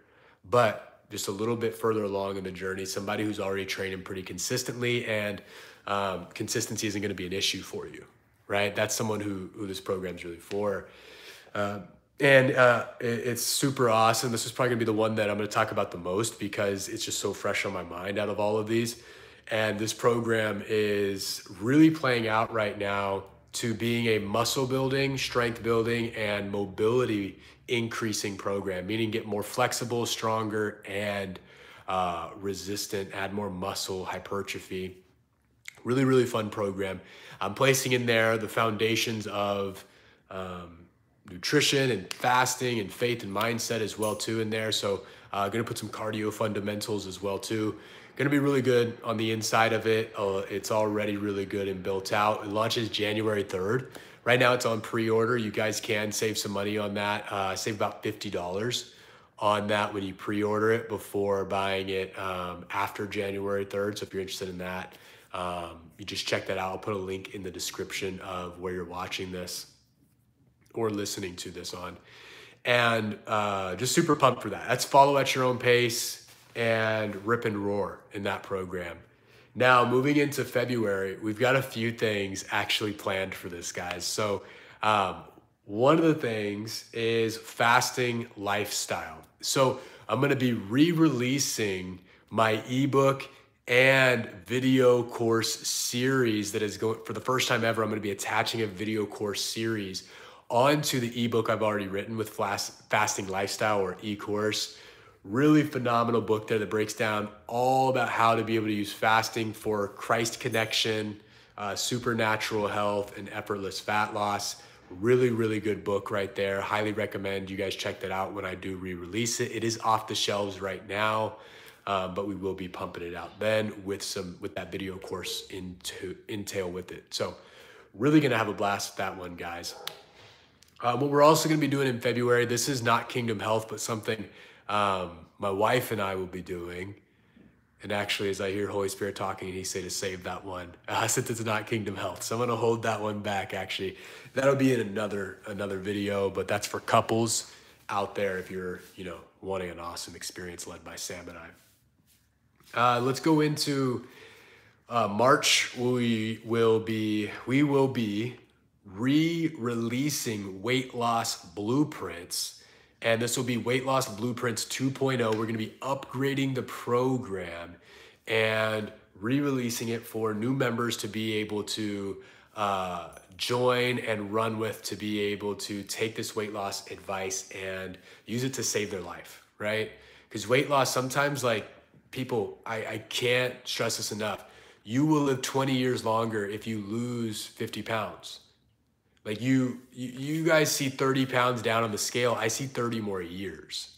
but 0.48 0.89
just 1.10 1.28
a 1.28 1.32
little 1.32 1.56
bit 1.56 1.74
further 1.74 2.04
along 2.04 2.36
in 2.36 2.44
the 2.44 2.52
journey. 2.52 2.84
Somebody 2.84 3.24
who's 3.24 3.40
already 3.40 3.66
training 3.66 4.02
pretty 4.02 4.22
consistently, 4.22 5.06
and 5.06 5.42
um, 5.86 6.26
consistency 6.34 6.86
isn't 6.86 7.00
going 7.00 7.10
to 7.10 7.14
be 7.14 7.26
an 7.26 7.32
issue 7.32 7.62
for 7.62 7.86
you 7.86 8.04
right? 8.50 8.74
That's 8.74 8.94
someone 8.94 9.20
who 9.20 9.48
who 9.54 9.66
this 9.66 9.80
program's 9.80 10.24
really 10.24 10.36
for. 10.36 10.88
Uh, 11.54 11.78
and 12.18 12.54
uh, 12.54 12.86
it, 13.00 13.06
it's 13.06 13.42
super 13.42 13.88
awesome. 13.88 14.32
This 14.32 14.44
is 14.44 14.52
probably 14.52 14.70
gonna 14.70 14.80
be 14.80 14.84
the 14.84 14.92
one 14.92 15.14
that 15.14 15.30
I'm 15.30 15.36
gonna 15.36 15.48
talk 15.48 15.70
about 15.70 15.92
the 15.92 15.98
most 15.98 16.38
because 16.38 16.88
it's 16.88 17.04
just 17.04 17.20
so 17.20 17.32
fresh 17.32 17.64
on 17.64 17.72
my 17.72 17.84
mind 17.84 18.18
out 18.18 18.28
of 18.28 18.40
all 18.40 18.58
of 18.58 18.66
these. 18.66 19.00
And 19.52 19.78
this 19.78 19.94
program 19.94 20.62
is 20.66 21.46
really 21.60 21.90
playing 21.90 22.28
out 22.28 22.52
right 22.52 22.76
now 22.76 23.24
to 23.52 23.74
being 23.74 24.06
a 24.06 24.18
muscle 24.18 24.66
building, 24.66 25.18
strength 25.18 25.62
building, 25.62 26.14
and 26.14 26.50
mobility 26.50 27.38
increasing 27.68 28.36
program, 28.36 28.86
meaning 28.86 29.10
get 29.10 29.26
more 29.26 29.42
flexible, 29.42 30.06
stronger, 30.06 30.82
and 30.86 31.38
uh, 31.88 32.30
resistant, 32.36 33.10
add 33.12 33.32
more 33.32 33.50
muscle, 33.50 34.04
hypertrophy. 34.04 34.96
Really, 35.84 36.04
really 36.04 36.26
fun 36.26 36.50
program. 36.50 37.00
I'm 37.40 37.54
placing 37.54 37.92
in 37.92 38.06
there 38.06 38.36
the 38.36 38.48
foundations 38.48 39.26
of 39.26 39.84
um, 40.30 40.86
nutrition 41.30 41.90
and 41.90 42.12
fasting 42.12 42.80
and 42.80 42.92
faith 42.92 43.22
and 43.22 43.34
mindset 43.34 43.80
as 43.80 43.98
well 43.98 44.14
too 44.14 44.40
in 44.40 44.50
there. 44.50 44.72
So 44.72 45.02
uh, 45.32 45.48
gonna 45.48 45.64
put 45.64 45.78
some 45.78 45.88
cardio 45.88 46.32
fundamentals 46.32 47.06
as 47.06 47.22
well 47.22 47.38
too. 47.38 47.76
Gonna 48.20 48.28
be 48.28 48.38
really 48.38 48.60
good 48.60 48.98
on 49.02 49.16
the 49.16 49.30
inside 49.30 49.72
of 49.72 49.86
it. 49.86 50.12
Uh, 50.14 50.42
it's 50.50 50.70
already 50.70 51.16
really 51.16 51.46
good 51.46 51.68
and 51.68 51.82
built 51.82 52.12
out. 52.12 52.44
It 52.44 52.48
launches 52.48 52.90
January 52.90 53.42
3rd. 53.42 53.92
Right 54.24 54.38
now 54.38 54.52
it's 54.52 54.66
on 54.66 54.82
pre-order. 54.82 55.38
You 55.38 55.50
guys 55.50 55.80
can 55.80 56.12
save 56.12 56.36
some 56.36 56.52
money 56.52 56.76
on 56.76 56.92
that. 56.92 57.24
Uh, 57.32 57.56
save 57.56 57.76
about 57.76 58.02
$50 58.02 58.90
on 59.38 59.68
that 59.68 59.94
when 59.94 60.02
you 60.02 60.12
pre-order 60.12 60.70
it 60.70 60.90
before 60.90 61.46
buying 61.46 61.88
it 61.88 62.12
um, 62.18 62.66
after 62.70 63.06
January 63.06 63.64
3rd. 63.64 63.96
So 63.96 64.04
if 64.04 64.12
you're 64.12 64.20
interested 64.20 64.50
in 64.50 64.58
that, 64.58 64.96
um, 65.32 65.80
you 65.96 66.04
just 66.04 66.26
check 66.26 66.46
that 66.48 66.58
out. 66.58 66.72
I'll 66.72 66.78
put 66.78 66.92
a 66.92 66.98
link 66.98 67.34
in 67.34 67.42
the 67.42 67.50
description 67.50 68.20
of 68.20 68.60
where 68.60 68.74
you're 68.74 68.84
watching 68.84 69.32
this 69.32 69.64
or 70.74 70.90
listening 70.90 71.36
to 71.36 71.50
this 71.50 71.72
on. 71.72 71.96
And 72.66 73.18
uh, 73.26 73.76
just 73.76 73.94
super 73.94 74.14
pumped 74.14 74.42
for 74.42 74.50
that. 74.50 74.68
That's 74.68 74.84
follow 74.84 75.16
at 75.16 75.34
your 75.34 75.44
own 75.44 75.56
pace 75.56 76.26
and 76.56 77.14
rip 77.26 77.44
and 77.44 77.56
roar 77.56 78.00
in 78.12 78.22
that 78.24 78.42
program. 78.42 78.98
Now, 79.54 79.84
moving 79.84 80.16
into 80.16 80.44
February, 80.44 81.16
we've 81.20 81.38
got 81.38 81.56
a 81.56 81.62
few 81.62 81.90
things 81.90 82.44
actually 82.50 82.92
planned 82.92 83.34
for 83.34 83.48
this, 83.48 83.72
guys. 83.72 84.04
So, 84.04 84.42
um, 84.82 85.16
one 85.64 85.98
of 85.98 86.04
the 86.04 86.14
things 86.14 86.88
is 86.92 87.36
fasting 87.36 88.28
lifestyle. 88.36 89.18
So, 89.40 89.80
I'm 90.08 90.18
going 90.18 90.30
to 90.30 90.36
be 90.36 90.52
re 90.52 90.92
releasing 90.92 92.00
my 92.30 92.62
ebook 92.68 93.28
and 93.66 94.28
video 94.46 95.02
course 95.02 95.54
series 95.68 96.52
that 96.52 96.62
is 96.62 96.76
going 96.76 96.98
for 97.04 97.12
the 97.12 97.20
first 97.20 97.48
time 97.48 97.64
ever. 97.64 97.82
I'm 97.82 97.88
going 97.88 98.00
to 98.00 98.02
be 98.02 98.10
attaching 98.10 98.62
a 98.62 98.66
video 98.66 99.06
course 99.06 99.44
series 99.44 100.08
onto 100.48 100.98
the 100.98 101.24
ebook 101.24 101.48
I've 101.48 101.62
already 101.62 101.86
written 101.86 102.16
with 102.16 102.30
Fasting 102.30 103.28
Lifestyle 103.28 103.80
or 103.80 103.96
e-course. 104.02 104.76
Really 105.24 105.62
phenomenal 105.62 106.20
book 106.20 106.48
there 106.48 106.58
that 106.58 106.70
breaks 106.70 106.94
down 106.94 107.28
all 107.46 107.90
about 107.90 108.08
how 108.08 108.34
to 108.34 108.42
be 108.42 108.56
able 108.56 108.66
to 108.66 108.72
use 108.72 108.92
fasting 108.92 109.52
for 109.52 109.88
Christ 109.88 110.40
connection, 110.40 111.20
uh, 111.58 111.74
supernatural 111.74 112.68
health, 112.68 113.18
and 113.18 113.28
effortless 113.30 113.78
fat 113.78 114.14
loss. 114.14 114.62
Really, 114.88 115.30
really 115.30 115.60
good 115.60 115.84
book 115.84 116.10
right 116.10 116.34
there. 116.34 116.60
Highly 116.60 116.92
recommend 116.92 117.50
you 117.50 117.56
guys 117.56 117.76
check 117.76 118.00
that 118.00 118.10
out 118.10 118.32
when 118.32 118.44
I 118.44 118.54
do 118.54 118.76
re 118.76 118.94
release 118.94 119.40
it. 119.40 119.52
It 119.52 119.62
is 119.62 119.78
off 119.80 120.06
the 120.08 120.14
shelves 120.14 120.60
right 120.60 120.86
now 120.88 121.36
um, 121.86 122.14
but 122.14 122.28
we 122.28 122.34
will 122.34 122.54
be 122.54 122.68
pumping 122.68 123.02
it 123.02 123.14
out 123.14 123.38
then 123.40 123.72
with 123.84 124.02
some 124.02 124.36
with 124.40 124.54
that 124.54 124.70
video 124.70 124.96
course 124.96 125.46
into 125.48 126.16
entail 126.28 126.70
with 126.70 126.92
it. 126.92 127.04
So 127.10 127.34
really 127.94 128.20
gonna 128.20 128.38
have 128.38 128.48
a 128.48 128.52
blast 128.52 128.92
with 128.92 128.96
that 128.98 129.16
one, 129.16 129.34
guys. 129.34 129.74
Um, 130.82 131.00
what 131.00 131.10
we're 131.10 131.22
also 131.22 131.48
gonna 131.48 131.60
be 131.60 131.68
doing 131.68 131.88
in 131.88 132.00
February, 132.00 132.46
this 132.46 132.68
is 132.68 132.82
not 132.82 133.08
Kingdom 133.08 133.40
Health, 133.40 133.66
but 133.68 133.80
something 133.80 134.24
um, 134.70 135.10
my 135.38 135.50
wife 135.50 135.90
and 135.90 136.00
I 136.00 136.14
will 136.14 136.26
be 136.26 136.40
doing. 136.40 136.94
And 137.82 137.92
actually, 137.92 138.28
as 138.28 138.40
I 138.40 138.50
hear 138.50 138.68
Holy 138.68 138.88
Spirit 138.90 139.16
talking, 139.16 139.52
he 139.52 139.64
say 139.64 139.82
to 139.82 139.90
save 139.90 140.24
that 140.24 140.44
one. 140.44 140.74
Uh, 140.86 141.06
since 141.06 141.30
it's 141.30 141.44
not 141.44 141.66
Kingdom 141.66 141.96
Health, 141.96 142.22
so 142.22 142.36
I'm 142.36 142.40
gonna 142.40 142.56
hold 142.56 142.82
that 142.82 143.00
one 143.00 143.20
back. 143.20 143.54
Actually, 143.54 143.96
that'll 144.34 144.54
be 144.54 144.72
in 144.72 144.80
another 144.80 145.38
another 145.46 145.78
video, 145.78 146.30
but 146.30 146.46
that's 146.46 146.66
for 146.66 146.80
couples 146.80 147.50
out 147.88 148.14
there 148.14 148.38
if 148.38 148.50
you're 148.50 148.80
you 148.96 149.04
know 149.04 149.16
wanting 149.40 149.70
an 149.70 149.80
awesome 149.80 150.14
experience 150.14 150.66
led 150.66 150.84
by 150.84 150.96
Sam 150.96 151.28
and 151.28 151.38
I. 151.38 151.48
Uh, 152.96 153.00
let's 153.00 153.18
go 153.18 153.40
into 153.40 154.06
uh, 154.90 155.08
March. 155.08 155.74
We 155.76 156.40
will 156.44 156.80
be 156.80 157.30
we 157.46 157.62
will 157.62 157.88
be 157.88 158.36
re-releasing 158.84 160.62
weight 160.62 160.94
loss 160.94 161.44
blueprints, 161.44 162.59
and 163.02 163.20
this 163.20 163.36
will 163.36 163.44
be 163.44 163.56
weight 163.56 163.86
loss 163.86 164.08
blueprints 164.08 164.64
2.0. 164.66 165.18
We're 165.18 165.32
going 165.32 165.52
to 165.52 165.58
be 165.58 165.74
upgrading 165.80 166.54
the 166.54 166.62
program 166.62 167.76
and 168.26 168.92
re-releasing 169.20 169.88
it 169.88 170.04
for 170.04 170.34
new 170.34 170.52
members 170.52 170.96
to 170.98 171.08
be 171.08 171.34
able 171.34 171.62
to 171.62 172.22
uh, 172.56 173.08
join 173.36 173.98
and 174.00 174.32
run 174.32 174.58
with 174.58 174.82
to 174.82 174.96
be 174.96 175.20
able 175.20 175.54
to 175.54 175.82
take 175.84 176.14
this 176.14 176.36
weight 176.36 176.52
loss 176.52 176.90
advice 176.90 177.48
and 177.50 177.96
use 178.26 178.44
it 178.44 178.54
to 178.54 178.62
save 178.62 178.90
their 178.90 179.00
life, 179.00 179.42
right? 179.58 179.92
Because 180.28 180.46
weight 180.46 180.68
loss 180.68 180.92
sometimes 180.92 181.42
like 181.42 181.66
people, 182.10 182.58
I, 182.66 182.76
I 182.86 182.98
can't 183.08 183.54
stress 183.64 183.96
this 183.96 184.12
enough. 184.12 184.44
You 184.84 185.06
will 185.06 185.22
live 185.22 185.42
20 185.42 185.74
years 185.74 186.04
longer 186.04 186.46
if 186.46 186.66
you 186.66 186.78
lose 186.78 187.46
50 187.46 187.82
pounds. 187.82 188.40
Like 189.24 189.40
you, 189.40 189.80
you, 189.92 190.08
you 190.08 190.44
guys 190.44 190.70
see 190.70 190.88
30 190.88 191.26
pounds 191.26 191.62
down 191.62 191.82
on 191.82 191.92
the 191.92 191.98
scale. 191.98 192.36
I 192.38 192.48
see 192.48 192.66
30 192.66 193.00
more 193.00 193.22
years. 193.22 193.96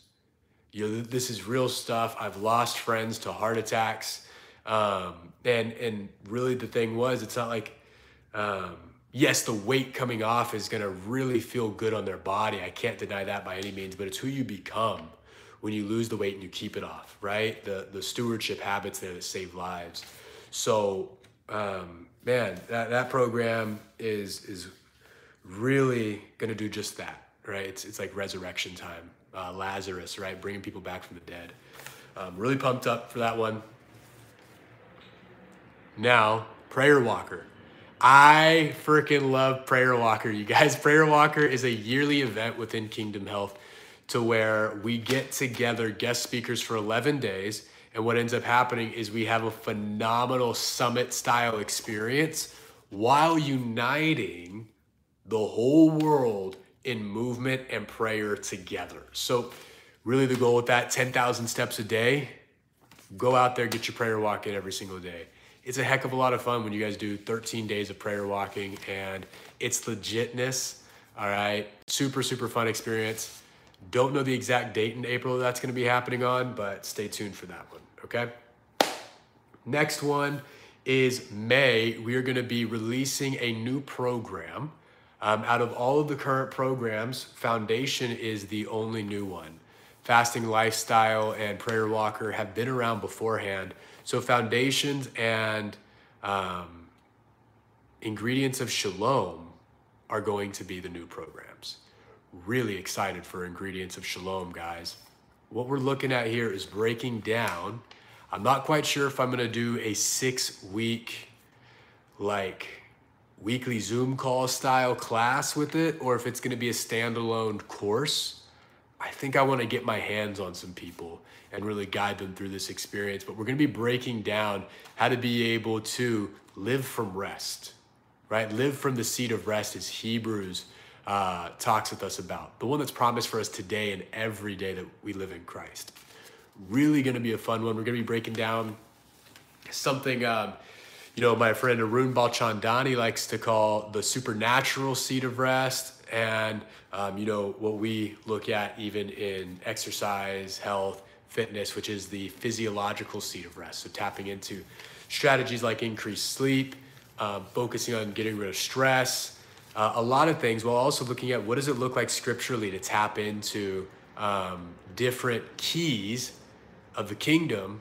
You 0.73 0.89
know, 0.89 1.01
this 1.03 1.31
is 1.31 1.47
real 1.47 1.69
stuff. 1.69 2.17
I've 2.19 2.39
lost 2.39 2.79
friends 2.79 3.19
to 3.21 3.33
heart 3.33 3.59
attacks. 3.59 4.27
Um, 4.67 5.15
and, 5.45 5.73
and 5.73 6.09
really 6.29 6.55
the 6.55 6.67
thing 6.67 6.97
was, 6.97 7.23
it's 7.23 7.37
not 7.37 7.49
like, 7.49 7.79
um, 8.35 8.77
yes, 9.13 9.43
the 9.43 9.53
weight 9.53 9.95
coming 9.95 10.23
off 10.23 10.55
is 10.55 10.69
going 10.69 10.83
to 10.83 10.89
really 10.89 11.41
feel 11.41 11.69
good 11.69 11.95
on 11.95 12.05
their 12.05 12.17
body. 12.17 12.61
I 12.63 12.71
can't 12.71 12.99
deny 12.99 13.25
that 13.25 13.45
by 13.45 13.57
any 13.57 13.71
means, 13.71 13.95
but 13.95 14.07
it's 14.07 14.19
who 14.19 14.29
you 14.29 14.45
become 14.45 15.09
when 15.61 15.73
you 15.73 15.85
lose 15.85 16.09
the 16.09 16.17
weight 16.17 16.35
and 16.35 16.43
you 16.43 16.49
keep 16.49 16.77
it 16.77 16.83
off, 16.83 17.17
right? 17.21 17.65
The 17.65 17.87
the 17.93 18.03
stewardship 18.03 18.61
habits 18.61 18.99
there 18.99 19.15
that 19.15 19.23
save 19.23 19.55
lives. 19.55 20.05
So 20.51 21.11
um, 21.49 22.07
man, 22.25 22.61
that, 22.69 22.91
that 22.91 23.11
program 23.11 23.81
is 23.99 24.45
is 24.45 24.69
really 25.45 26.23
to 26.41 26.55
do 26.55 26.69
just 26.69 26.97
that, 26.99 27.29
right? 27.47 27.67
It's, 27.67 27.85
it's 27.85 27.99
like 27.99 28.15
resurrection 28.17 28.75
time. 28.75 29.11
Uh, 29.35 29.53
Lazarus, 29.53 30.19
right? 30.19 30.39
Bringing 30.39 30.61
people 30.61 30.81
back 30.81 31.05
from 31.05 31.17
the 31.17 31.31
dead. 31.31 31.53
Um, 32.17 32.37
really 32.37 32.57
pumped 32.57 32.87
up 32.87 33.11
for 33.11 33.21
that 33.21 33.39
one. 33.39 33.63
Now, 35.97 36.47
Prayer 36.69 37.01
Walker. 37.01 37.45
I 38.01 38.75
freaking 38.85 39.31
love 39.31 39.65
Prayer 39.65 39.97
Walker, 39.97 40.31
you 40.31 40.45
guys. 40.45 40.77
Prayer 40.83 41.07
Walker 41.07 41.41
is 41.41 41.65
a 41.65 41.71
yearly 41.71 42.23
event 42.23 42.59
within 42.59 42.89
Kingdom 42.89 43.27
Health 43.27 43.59
to 44.09 44.23
where 44.23 44.79
we 44.83 44.99
get 44.99 45.33
together 45.33 45.91
guest 45.91 46.23
speakers 46.23 46.61
for 46.61 46.77
11 46.77 47.21
days. 47.21 47.69
And 47.95 48.05
what 48.05 48.17
ends 48.17 48.35
up 48.35 48.43
happening 48.43 48.93
is 48.93 49.11
we 49.11 49.27
have 49.27 49.45
a 49.45 49.51
phenomenal 49.51 50.55
summit 50.55 51.13
style 51.13 51.59
experience 51.59 52.55
while 52.91 53.39
uniting 53.39 54.69
the 55.27 55.39
whole 55.39 55.91
world 55.91 56.57
in 56.85 57.05
movement 57.05 57.63
and 57.71 57.87
prayer 57.87 58.37
together. 58.37 59.03
So, 59.13 59.53
really, 60.05 60.27
the 60.27 60.37
goal 60.37 60.57
with 60.57 60.67
that 60.67 60.91
10,000 60.91 61.47
steps 61.47 61.79
a 61.79 61.85
day, 61.85 62.29
go 63.17 63.37
out 63.37 63.57
there, 63.57 63.67
get 63.67 63.87
your 63.87 63.95
prayer 63.95 64.19
walk 64.19 64.47
in 64.47 64.55
every 64.55 64.73
single 64.73 64.99
day. 64.99 65.27
It's 65.65 65.79
a 65.79 65.85
heck 65.85 66.05
of 66.05 66.13
a 66.13 66.17
lot 66.17 66.33
of 66.33 66.43
fun 66.43 66.65
when 66.65 66.73
you 66.73 66.81
guys 66.81 66.97
do 66.97 67.17
13 67.17 67.69
days 67.69 67.89
of 67.89 67.99
prayer 67.99 68.27
walking, 68.27 68.77
and 68.89 69.25
it's 69.61 69.83
legitness. 69.83 70.79
All 71.17 71.29
right, 71.29 71.69
super, 71.87 72.23
super 72.23 72.49
fun 72.49 72.67
experience. 72.67 73.43
Don't 73.91 74.13
know 74.15 74.23
the 74.23 74.35
exact 74.35 74.75
date 74.75 74.97
in 74.97 75.05
April 75.05 75.39
that's 75.39 75.61
going 75.61 75.73
to 75.73 75.75
be 75.75 75.85
happening 75.85 76.25
on, 76.25 76.55
but 76.55 76.87
stay 76.87 77.07
tuned 77.07 77.35
for 77.35 77.47
that 77.47 77.67
one, 77.71 77.81
okay? 78.05 78.33
Next 79.67 80.03
one 80.03 80.43
is 80.85 81.31
May. 81.31 81.99
We 81.99 82.17
are 82.17 82.23
going 82.23 82.37
to 82.37 82.43
be 82.43 82.65
releasing 82.65 83.37
a 83.39 83.53
new 83.53 83.81
program 83.81 84.73
um, 85.23 85.45
out 85.45 85.63
of 85.63 85.73
all 85.73 86.01
of 86.01 86.09
the 86.09 86.17
current 86.17 86.51
programs, 86.51 87.23
Foundation 87.23 88.11
is 88.11 88.47
the 88.47 88.67
only 88.67 89.05
new 89.05 89.25
one. 89.25 89.61
Fasting 90.03 90.47
Lifestyle 90.47 91.33
and 91.33 91.61
Prayer 91.61 91.87
Walker 91.87 92.33
have 92.33 92.57
been 92.57 92.67
around 92.67 93.01
beforehand. 93.01 93.73
So, 94.03 94.21
Foundations 94.21 95.09
and 95.17 95.77
um, 96.25 96.89
Ingredients 98.01 98.61
of 98.61 98.69
Shalom 98.69 99.53
are 100.11 100.21
going 100.21 100.51
to 100.53 100.65
be 100.65 100.81
the 100.81 100.89
new 100.89 101.07
programs. 101.07 101.77
Really 102.45 102.77
excited 102.77 103.25
for 103.25 103.47
Ingredients 103.47 103.97
of 103.97 104.05
Shalom, 104.05 104.51
guys. 104.51 104.97
What 105.51 105.69
we're 105.69 105.79
looking 105.79 106.13
at 106.13 106.27
here 106.27 106.51
is 106.51 106.67
breaking 106.67 107.21
down. 107.21 107.81
I'm 108.33 108.43
not 108.43 108.65
quite 108.65 108.85
sure 108.85 109.07
if 109.07 109.21
I'm 109.21 109.29
going 109.29 109.39
to 109.39 109.47
do 109.47 109.79
a 109.79 109.95
six 109.95 110.65
week, 110.65 111.29
like, 112.19 112.82
weekly 113.43 113.81
Zoom 113.81 114.17
call 114.17 114.47
style 114.47 114.95
class 114.95 115.57
with 115.57 115.75
it 115.75 115.97
or 116.01 116.15
if 116.15 116.27
it's 116.27 116.41
going 116.41 116.53
to 116.53 116.57
be 116.57 116.69
a 116.69 116.73
standalone 116.73 117.67
course. 117.67 118.43
I 119.01 119.11
think 119.11 119.35
I 119.35 119.43
want 119.43 119.61
to 119.61 119.67
get 119.67 119.85
my 119.85 119.99
hands 119.99 120.39
on 120.39 120.55
some 120.55 120.73
people 120.75 121.21
and 121.51 121.65
really 121.65 121.87
guide 121.87 122.19
them 122.19 122.35
through 122.35 122.51
this 122.51 122.71
experience. 122.71 123.25
But 123.25 123.37
we're 123.37 123.45
going 123.45 123.59
to 123.59 123.67
be 123.67 123.73
breaking 123.73 124.23
down 124.23 124.65
how 124.95 125.09
to 125.09 125.17
be 125.17 125.51
able 125.51 125.81
to 125.81 126.31
live 126.55 126.85
from 126.85 127.13
rest, 127.13 127.75
right? 128.29 128.51
Live 128.53 128.77
from 128.77 128.95
the 128.95 129.05
seat 129.05 129.33
of 129.33 129.49
rest, 129.49 129.75
as 129.75 129.89
Hebrews 129.89 130.67
uh, 131.07 131.49
talks 131.59 131.91
with 131.91 132.05
us 132.05 132.21
about. 132.21 132.59
The 132.61 132.67
one 132.67 132.79
that's 132.79 132.93
promised 132.93 133.29
for 133.29 133.41
us 133.41 133.49
today 133.49 133.93
and 133.93 134.05
every 134.13 134.55
day 134.55 134.73
that 134.75 134.87
we 135.03 135.13
live 135.13 135.33
in 135.33 135.45
Christ. 135.45 135.93
Really 136.69 137.03
going 137.03 137.15
to 137.15 137.21
be 137.21 137.33
a 137.33 137.39
fun 137.39 137.65
one. 137.65 137.75
We're 137.77 137.83
going 137.83 137.97
to 137.97 138.03
be 138.03 138.07
breaking 138.07 138.35
down 138.35 138.77
something. 139.71 140.25
Um, 140.25 140.53
you 141.15 141.21
know, 141.23 141.37
my 141.37 141.53
friend 141.53 141.81
Arun 141.81 142.15
Balchandani 142.15 142.97
likes 142.97 143.27
to 143.29 143.39
call 143.39 143.91
the 143.91 144.03
supernatural 144.03 144.95
seat 144.95 145.25
of 145.25 145.39
rest. 145.39 146.03
And, 146.11 146.63
um, 146.93 147.19
you 147.19 147.27
know, 147.27 147.55
what 147.59 147.75
we 147.75 148.17
look 148.27 148.49
at 148.49 148.79
even 148.79 149.11
in 149.11 149.59
exercise, 149.65 150.59
health, 150.59 151.03
fitness, 151.29 151.75
which 151.77 151.89
is 151.89 152.07
the 152.07 152.29
physiological 152.29 153.21
seat 153.21 153.47
of 153.47 153.57
rest. 153.57 153.81
So 153.81 153.91
tapping 153.91 154.27
into 154.27 154.65
strategies 155.09 155.63
like 155.63 155.83
increased 155.83 156.33
sleep, 156.33 156.77
um, 157.19 157.45
focusing 157.53 157.95
on 157.95 158.13
getting 158.13 158.37
rid 158.37 158.49
of 158.49 158.57
stress, 158.57 159.39
uh, 159.77 159.93
a 159.95 160.03
lot 160.03 160.29
of 160.29 160.39
things, 160.39 160.65
while 160.65 160.77
also 160.77 161.05
looking 161.05 161.33
at 161.33 161.43
what 161.43 161.55
does 161.55 161.69
it 161.69 161.79
look 161.79 161.97
like 161.97 162.11
scripturally 162.11 162.71
to 162.71 162.79
tap 162.79 163.19
into 163.19 163.87
um, 164.17 164.69
different 164.97 165.45
keys 165.57 166.33
of 166.95 167.09
the 167.09 167.15
kingdom 167.15 167.81